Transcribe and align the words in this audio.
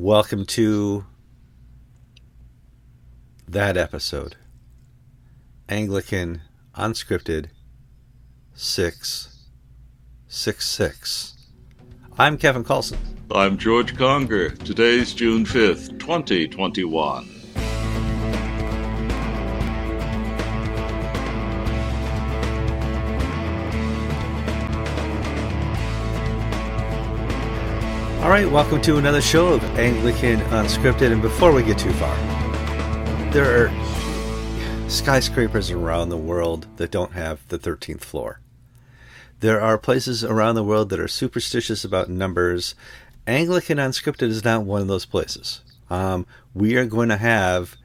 Welcome 0.00 0.46
to 0.46 1.06
that 3.48 3.76
episode. 3.76 4.36
Anglican 5.68 6.42
Unscripted 6.76 7.46
666. 8.54 11.34
I'm 12.16 12.38
Kevin 12.38 12.62
Carlson. 12.62 12.96
I'm 13.32 13.58
George 13.58 13.98
Conger. 13.98 14.50
Today's 14.50 15.12
June 15.12 15.44
5th, 15.44 15.98
2021. 15.98 17.37
All 28.28 28.34
right, 28.34 28.50
welcome 28.50 28.82
to 28.82 28.98
another 28.98 29.22
show 29.22 29.54
of 29.54 29.64
Anglican 29.78 30.40
Unscripted. 30.50 31.12
And 31.12 31.22
before 31.22 31.50
we 31.50 31.62
get 31.62 31.78
too 31.78 31.94
far, 31.94 32.14
there 33.32 33.64
are 33.64 34.90
skyscrapers 34.90 35.70
around 35.70 36.10
the 36.10 36.18
world 36.18 36.66
that 36.76 36.90
don't 36.90 37.12
have 37.12 37.48
the 37.48 37.58
13th 37.58 38.02
floor. 38.02 38.42
There 39.40 39.62
are 39.62 39.78
places 39.78 40.22
around 40.24 40.56
the 40.56 40.62
world 40.62 40.90
that 40.90 41.00
are 41.00 41.08
superstitious 41.08 41.86
about 41.86 42.10
numbers. 42.10 42.74
Anglican 43.26 43.78
Unscripted 43.78 44.28
is 44.28 44.44
not 44.44 44.62
one 44.62 44.82
of 44.82 44.88
those 44.88 45.06
places. 45.06 45.62
Um, 45.88 46.26
we 46.52 46.76
are 46.76 46.84
going 46.84 47.08
to 47.08 47.16
have 47.16 47.76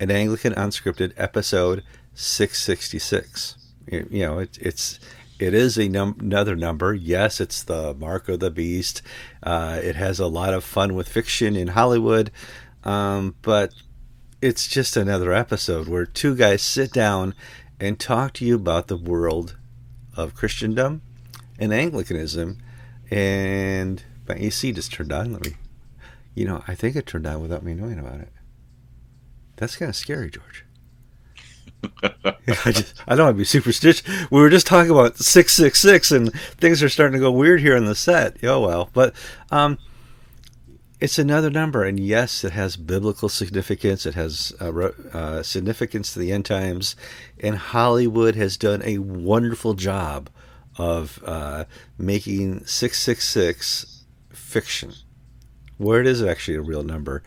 an 0.00 0.10
Anglican 0.10 0.52
Unscripted 0.54 1.12
episode 1.16 1.84
666. 2.14 3.56
You, 3.86 4.08
you 4.10 4.26
know, 4.26 4.40
it, 4.40 4.58
it's 4.60 4.98
it 5.42 5.54
is 5.54 5.76
num- 5.76 6.18
another 6.20 6.54
number. 6.54 6.94
Yes, 6.94 7.40
it's 7.40 7.64
the 7.64 7.94
mark 7.94 8.28
of 8.28 8.38
the 8.38 8.50
beast. 8.50 9.02
Uh, 9.42 9.80
it 9.82 9.96
has 9.96 10.20
a 10.20 10.28
lot 10.28 10.54
of 10.54 10.62
fun 10.62 10.94
with 10.94 11.08
fiction 11.08 11.56
in 11.56 11.68
Hollywood, 11.68 12.30
um, 12.84 13.34
but 13.42 13.74
it's 14.40 14.68
just 14.68 14.96
another 14.96 15.32
episode 15.32 15.88
where 15.88 16.06
two 16.06 16.36
guys 16.36 16.62
sit 16.62 16.92
down 16.92 17.34
and 17.80 17.98
talk 17.98 18.34
to 18.34 18.44
you 18.44 18.54
about 18.54 18.86
the 18.86 18.96
world 18.96 19.56
of 20.16 20.36
Christendom 20.36 21.02
and 21.58 21.72
Anglicanism. 21.72 22.58
And 23.10 24.00
my 24.28 24.36
AC 24.36 24.70
just 24.70 24.92
turned 24.92 25.12
on. 25.12 25.32
Let 25.32 25.44
me, 25.44 25.54
you 26.36 26.46
know, 26.46 26.62
I 26.68 26.76
think 26.76 26.94
it 26.94 27.06
turned 27.06 27.26
on 27.26 27.42
without 27.42 27.64
me 27.64 27.74
knowing 27.74 27.98
about 27.98 28.20
it. 28.20 28.32
That's 29.56 29.74
kind 29.74 29.88
of 29.88 29.96
scary, 29.96 30.30
George. 30.30 30.64
I 32.64 32.72
just 32.72 32.94
I 33.06 33.14
don't 33.14 33.26
want 33.26 33.36
to 33.36 33.38
be 33.38 33.44
superstitious. 33.44 34.02
We 34.30 34.40
were 34.40 34.50
just 34.50 34.66
talking 34.66 34.90
about 34.90 35.18
six 35.18 35.52
six 35.54 35.80
six, 35.80 36.10
and 36.10 36.32
things 36.32 36.82
are 36.82 36.88
starting 36.88 37.14
to 37.14 37.24
go 37.24 37.30
weird 37.30 37.60
here 37.60 37.76
on 37.76 37.84
the 37.84 37.94
set. 37.94 38.36
Oh 38.44 38.60
well, 38.60 38.90
but 38.92 39.14
um, 39.50 39.78
it's 41.00 41.18
another 41.18 41.50
number, 41.50 41.84
and 41.84 41.98
yes, 41.98 42.44
it 42.44 42.52
has 42.52 42.76
biblical 42.76 43.28
significance. 43.28 44.06
It 44.06 44.14
has 44.14 44.52
uh, 44.60 44.70
uh, 45.12 45.42
significance 45.42 46.12
to 46.12 46.20
the 46.20 46.32
end 46.32 46.46
times, 46.46 46.94
and 47.40 47.56
Hollywood 47.56 48.36
has 48.36 48.56
done 48.56 48.82
a 48.84 48.98
wonderful 48.98 49.74
job 49.74 50.30
of 50.78 51.22
uh, 51.26 51.64
making 51.98 52.64
six 52.66 53.00
six 53.00 53.26
six 53.26 54.04
fiction, 54.30 54.92
where 55.78 56.00
it 56.00 56.06
is 56.06 56.22
actually 56.22 56.56
a 56.56 56.62
real 56.62 56.84
number, 56.84 57.22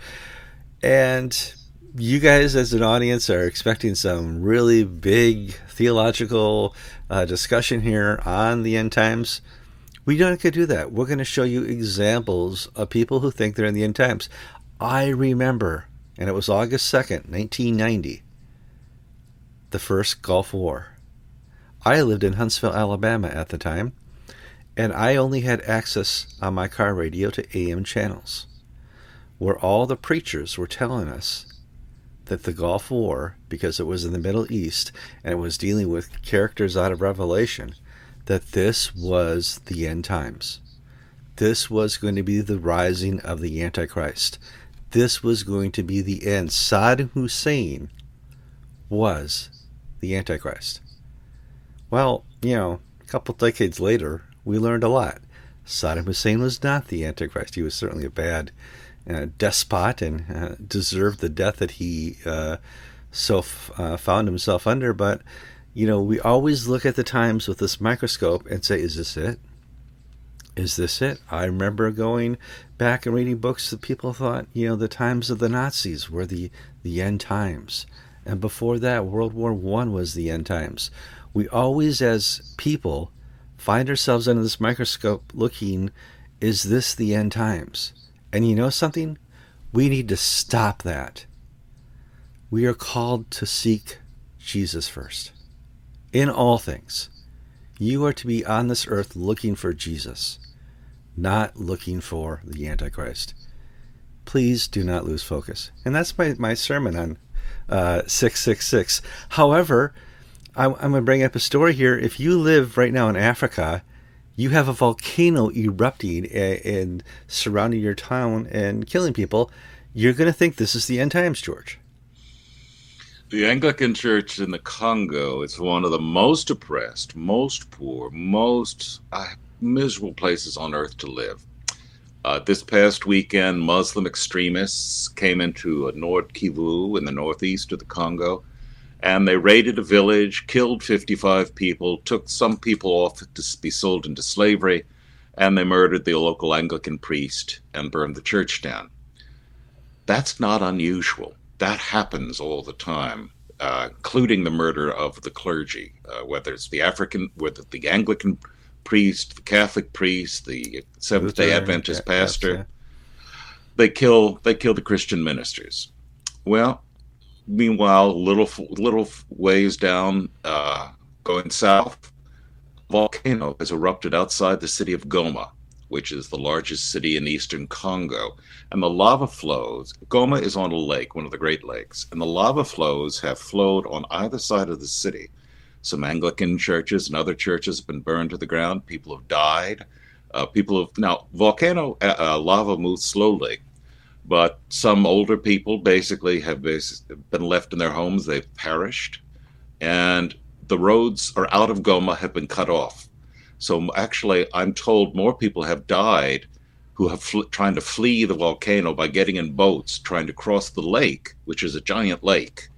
and 0.82 1.54
you 1.98 2.20
guys 2.20 2.58
as 2.58 2.74
an 2.74 2.84
audience 2.84 3.30
are 3.30 3.46
expecting 3.46 3.96
some 3.96 4.42
really 4.42 4.84
big 4.84 5.54
theological 5.70 6.76
uh, 7.10 7.24
discussion 7.24 7.80
here 7.80 8.20
on 8.26 8.64
the 8.64 8.76
end 8.76 8.92
times, 8.92 9.40
we 10.04 10.18
don't 10.18 10.42
get 10.42 10.54
to 10.54 10.60
do 10.60 10.66
that. 10.66 10.92
We're 10.92 11.06
going 11.06 11.20
to 11.20 11.24
show 11.24 11.44
you 11.44 11.64
examples 11.64 12.68
of 12.76 12.90
people 12.90 13.22
who 13.22 13.32
think 13.32 13.56
they're 13.56 13.66
in 13.66 13.74
the 13.74 13.86
end 13.86 13.96
times. 13.96 14.28
I 14.78 15.08
remember, 15.08 15.86
and 16.18 16.28
it 16.28 16.34
was 16.34 16.50
August 16.50 16.94
2nd, 16.94 17.30
1990, 17.30 18.24
the 19.70 19.80
first 19.80 20.22
Gulf 20.22 20.54
War. 20.54 20.98
I 21.86 22.02
lived 22.02 22.26
in 22.26 22.34
Huntsville, 22.34 22.74
Alabama 22.74 23.30
at 23.30 23.50
the 23.50 23.58
time, 23.58 23.94
and 24.76 24.92
I 24.92 25.16
only 25.16 25.42
had 25.42 25.62
access 25.62 26.36
on 26.42 26.56
my 26.56 26.68
car 26.68 26.94
radio 26.94 27.30
to 27.30 27.58
AM 27.58 27.86
channels, 27.86 28.48
where 29.38 29.58
all 29.58 29.86
the 29.86 29.96
preachers 29.96 30.58
were 30.58 30.68
telling 30.68 31.08
us 31.08 31.55
that 32.26 32.44
the 32.44 32.54
Gulf 32.54 32.92
War, 32.92 33.38
because 33.50 33.80
it 33.80 33.86
was 33.86 34.06
in 34.06 34.14
the 34.14 34.20
Middle 34.20 34.52
East 34.52 34.92
and 35.24 35.34
it 35.34 35.38
was 35.38 35.58
dealing 35.58 35.90
with 35.90 36.22
characters 36.22 36.76
out 36.76 36.92
of 36.92 37.02
Revelation, 37.02 37.76
that 38.26 38.52
this 38.52 38.96
was 38.96 39.62
the 39.66 39.88
end 39.88 40.06
times. 40.06 40.60
This 41.38 41.70
was 41.70 41.98
going 41.98 42.16
to 42.16 42.24
be 42.24 42.42
the 42.42 42.60
rising 42.60 43.20
of 43.20 43.42
the 43.42 43.62
Antichrist. 43.62 44.40
This 44.92 45.22
was 45.22 45.44
going 45.44 45.72
to 45.74 45.84
be 45.84 46.02
the 46.02 46.26
end. 46.26 46.50
Saddam 46.50 47.12
Hussein 47.12 47.90
was 48.90 49.50
the 50.00 50.16
Antichrist. 50.16 50.82
Well, 51.90 52.24
you 52.42 52.56
know, 52.56 52.80
a 53.02 53.04
couple 53.06 53.36
decades 53.36 53.80
later, 53.80 54.24
we 54.44 54.58
learned 54.58 54.84
a 54.84 54.90
lot. 54.90 55.20
Saddam 55.66 56.06
Hussein 56.06 56.42
was 56.42 56.64
not 56.64 56.88
the 56.88 57.06
Antichrist. 57.06 57.56
He 57.56 57.62
was 57.62 57.74
certainly 57.74 58.06
a 58.06 58.10
bad 58.10 58.52
despot 59.38 60.02
and 60.02 60.26
uh, 60.34 60.56
deserved 60.68 61.20
the 61.20 61.30
death 61.30 61.58
that 61.58 61.72
he 61.72 62.18
uh, 62.26 62.58
so 63.12 63.40
f- 63.40 63.72
uh, 63.78 63.98
found 63.98 64.28
himself 64.28 64.66
under. 64.68 64.94
But, 64.94 65.22
you 65.74 65.88
know, 65.88 66.02
we 66.02 66.20
always 66.20 66.68
look 66.68 66.86
at 66.86 66.96
the 66.96 67.04
times 67.04 67.48
with 67.48 67.60
this 67.60 67.80
microscope 67.80 68.46
and 68.48 68.64
say, 68.64 68.80
is 68.80 68.96
this 68.96 69.18
it? 69.18 69.40
Is 70.56 70.78
this 70.78 71.02
it? 71.02 71.20
I 71.30 71.46
remember 71.46 71.92
going 71.92 72.38
back 72.78 73.06
and 73.06 73.14
reading 73.14 73.38
books 73.38 73.70
that 73.70 73.82
people 73.82 74.14
thought, 74.14 74.48
you 74.54 74.68
know, 74.68 74.76
the 74.76 74.88
times 74.88 75.30
of 75.30 75.40
the 75.40 75.50
Nazis 75.50 76.10
were 76.10 76.26
the, 76.26 76.50
the 76.82 77.02
end 77.02 77.20
times. 77.20 77.86
And 78.26 78.40
before 78.40 78.80
that, 78.80 79.06
World 79.06 79.34
War 79.34 79.54
One 79.54 79.92
was 79.92 80.14
the 80.14 80.32
end 80.32 80.46
times. 80.46 80.92
We 81.34 81.48
always, 81.50 82.02
as 82.02 82.54
people, 82.58 83.12
find 83.58 83.90
ourselves 83.90 84.28
under 84.28 84.42
this 84.42 84.60
microscope 84.60 85.32
looking, 85.34 85.92
is 86.40 86.64
this 86.64 86.96
the 86.96 87.14
end 87.14 87.34
times? 87.34 87.92
And 88.36 88.46
you 88.46 88.54
know 88.54 88.70
something? 88.70 89.18
We 89.72 89.88
need 89.88 90.10
to 90.10 90.18
stop 90.18 90.84
that. 90.84 91.26
We 92.52 92.66
are 92.66 92.74
called 92.74 93.32
to 93.32 93.46
seek 93.46 94.00
Jesus 94.38 94.90
first 94.90 95.32
in 96.12 96.30
all 96.30 96.58
things. 96.58 97.10
You 97.80 98.04
are 98.04 98.12
to 98.12 98.28
be 98.28 98.46
on 98.46 98.68
this 98.68 98.88
earth 98.90 99.16
looking 99.16 99.56
for 99.56 99.72
Jesus, 99.72 100.38
not 101.16 101.56
looking 101.56 102.02
for 102.02 102.42
the 102.44 102.68
Antichrist. 102.68 103.34
Please 104.26 104.68
do 104.68 104.84
not 104.84 105.06
lose 105.06 105.24
focus. 105.24 105.72
And 105.86 105.96
that's 105.96 106.18
my, 106.18 106.36
my 106.38 106.56
sermon 106.56 106.98
on 106.98 107.18
uh, 107.70 108.02
666. 108.06 109.02
However, 109.30 109.94
I'm, 110.58 110.74
I'm 110.74 110.92
going 110.92 110.96
to 110.96 111.02
bring 111.04 111.24
up 111.24 111.36
a 111.36 111.40
story 111.40 111.72
here. 111.72 111.98
If 111.98 112.20
you 112.20 112.38
live 112.38 112.78
right 112.78 112.92
now 112.92 113.08
in 113.08 113.16
Africa, 113.16 113.82
you 114.36 114.50
have 114.50 114.68
a 114.68 114.74
volcano 114.74 115.50
erupting 115.52 116.26
and, 116.32 117.04
surrounding 117.28 117.80
your 117.80 117.96
town 117.96 118.48
and 118.52 118.86
killing 118.86 119.14
people, 119.14 119.50
you're 119.94 120.14
going 120.14 120.28
to 120.28 120.34
think 120.34 120.56
this 120.56 120.76
is 120.76 120.88
the 120.88 121.00
end 121.00 121.12
times, 121.12 121.42
George. 121.42 121.80
The 123.30 123.46
Anglican 123.48 123.94
Church 123.94 124.40
in 124.40 124.52
the 124.52 124.60
Congo 124.60 125.42
is 125.42 125.60
one 125.60 125.84
of 125.84 125.92
the 125.92 126.00
most 126.00 126.50
oppressed, 126.50 127.16
most 127.16 127.72
poor, 127.72 128.12
most 128.12 129.02
uh, 129.12 129.26
miserable 129.62 130.14
places 130.14 130.58
on 130.58 130.76
earth 130.76 130.98
to 130.98 131.08
live. 131.08 131.42
Uh, 132.24 132.40
this 132.40 132.64
past 132.64 133.06
weekend, 133.06 133.62
Muslim 133.62 134.06
extremists 134.06 135.08
came 135.08 135.42
into 135.42 135.92
Nord 135.96 136.34
Kivu 136.34 136.98
in 136.98 137.06
the 137.06 137.12
northeast 137.12 137.72
of 137.72 137.80
the 137.80 137.86
Congo 137.86 138.44
and 139.06 139.28
they 139.28 139.38
raided 139.38 139.78
a 139.78 139.84
village, 139.84 140.48
killed 140.48 140.84
55 140.84 141.54
people, 141.54 142.00
took 142.00 142.28
some 142.28 142.58
people 142.58 142.90
off 142.90 143.20
to 143.20 143.58
be 143.62 143.70
sold 143.70 144.08
into 144.08 144.24
slavery, 144.24 144.84
and 145.38 145.56
they 145.56 145.64
murdered 145.64 146.06
the 146.06 146.16
local 146.16 146.56
Anglican 146.56 146.98
priest 146.98 147.60
and 147.76 147.92
burned 147.92 148.16
the 148.16 148.22
church 148.22 148.64
down. 148.64 148.90
That's 150.08 150.40
not 150.40 150.64
unusual. 150.64 151.36
That 151.60 151.78
happens 151.78 152.40
all 152.40 152.64
the 152.64 152.74
time, 152.74 153.30
uh, 153.60 153.90
including 153.92 154.44
the 154.44 154.50
murder 154.50 154.92
of 154.92 155.22
the 155.22 155.30
clergy, 155.30 155.94
uh, 156.10 156.26
whether 156.26 156.52
it's 156.52 156.70
the 156.70 156.82
African, 156.82 157.30
whether 157.36 157.62
the 157.70 157.88
Anglican 157.88 158.40
priest, 158.86 159.36
the 159.36 159.44
Catholic 159.44 159.94
priest, 159.94 160.48
the 160.48 160.84
Seventh 160.98 161.36
Day 161.36 161.52
Adventist 161.52 162.08
pastor. 162.08 162.54
Yeah. 162.54 162.64
They 163.76 163.90
kill 163.90 164.40
they 164.42 164.56
kill 164.56 164.74
the 164.74 164.82
Christian 164.82 165.24
ministers. 165.24 165.92
Well, 166.44 166.85
Meanwhile, 167.48 168.24
little 168.24 168.50
little 168.72 169.08
ways 169.30 169.78
down, 169.78 170.30
uh, 170.44 170.92
going 171.24 171.52
south, 171.52 172.12
volcano 172.90 173.56
has 173.60 173.72
erupted 173.72 174.16
outside 174.16 174.60
the 174.60 174.68
city 174.68 174.94
of 174.94 175.08
Goma, 175.08 175.52
which 175.90 176.12
is 176.12 176.28
the 176.28 176.38
largest 176.38 176.92
city 176.92 177.18
in 177.18 177.28
eastern 177.28 177.68
Congo. 177.68 178.36
And 178.72 178.82
the 178.82 178.90
lava 178.90 179.28
flows, 179.28 179.94
Goma 180.08 180.42
is 180.42 180.56
on 180.56 180.72
a 180.72 180.76
lake, 180.76 181.14
one 181.14 181.26
of 181.26 181.32
the 181.32 181.38
Great 181.38 181.64
Lakes, 181.64 182.08
and 182.12 182.20
the 182.20 182.26
lava 182.26 182.64
flows 182.64 183.20
have 183.20 183.38
flowed 183.38 183.86
on 183.88 184.06
either 184.10 184.40
side 184.40 184.70
of 184.70 184.80
the 184.80 184.88
city. 184.88 185.30
Some 185.82 186.04
Anglican 186.04 186.58
churches 186.58 187.08
and 187.08 187.16
other 187.16 187.36
churches 187.36 187.78
have 187.78 187.86
been 187.88 188.02
burned 188.02 188.32
to 188.32 188.38
the 188.38 188.48
ground. 188.48 188.88
People 188.88 189.16
have 189.16 189.28
died. 189.28 189.86
Uh, 190.34 190.48
people 190.48 190.80
have 190.80 190.98
now 190.98 191.28
volcano 191.34 191.96
uh, 192.02 192.16
uh 192.18 192.40
lava 192.40 192.76
moves 192.76 193.06
slowly, 193.06 193.60
but 194.28 194.60
some 194.70 195.06
older 195.06 195.38
people 195.38 195.78
basically 195.78 196.40
have 196.42 196.62
been 196.62 197.42
left 197.42 197.74
in 197.74 197.80
their 197.80 197.92
homes. 197.92 198.26
They've 198.26 198.54
perished, 198.56 199.22
and 199.82 200.36
the 200.68 200.80
roads 200.80 201.32
are 201.36 201.48
out 201.52 201.70
of 201.70 201.82
Goma 201.82 202.18
have 202.18 202.34
been 202.34 202.48
cut 202.48 202.70
off. 202.70 203.08
So 203.60 203.90
actually, 203.96 204.48
I'm 204.54 204.74
told 204.74 205.16
more 205.16 205.34
people 205.34 205.64
have 205.64 205.88
died 205.88 206.48
who 206.94 207.08
have 207.10 207.22
fl- 207.22 207.44
trying 207.44 207.76
to 207.76 207.82
flee 207.82 208.26
the 208.26 208.34
volcano 208.34 208.94
by 208.94 209.08
getting 209.08 209.36
in 209.36 209.54
boats, 209.54 210.00
trying 210.00 210.28
to 210.28 210.34
cross 210.34 210.70
the 210.70 210.82
lake, 210.82 211.34
which 211.46 211.62
is 211.62 211.76
a 211.76 211.82
giant 211.82 212.24
lake. 212.24 212.70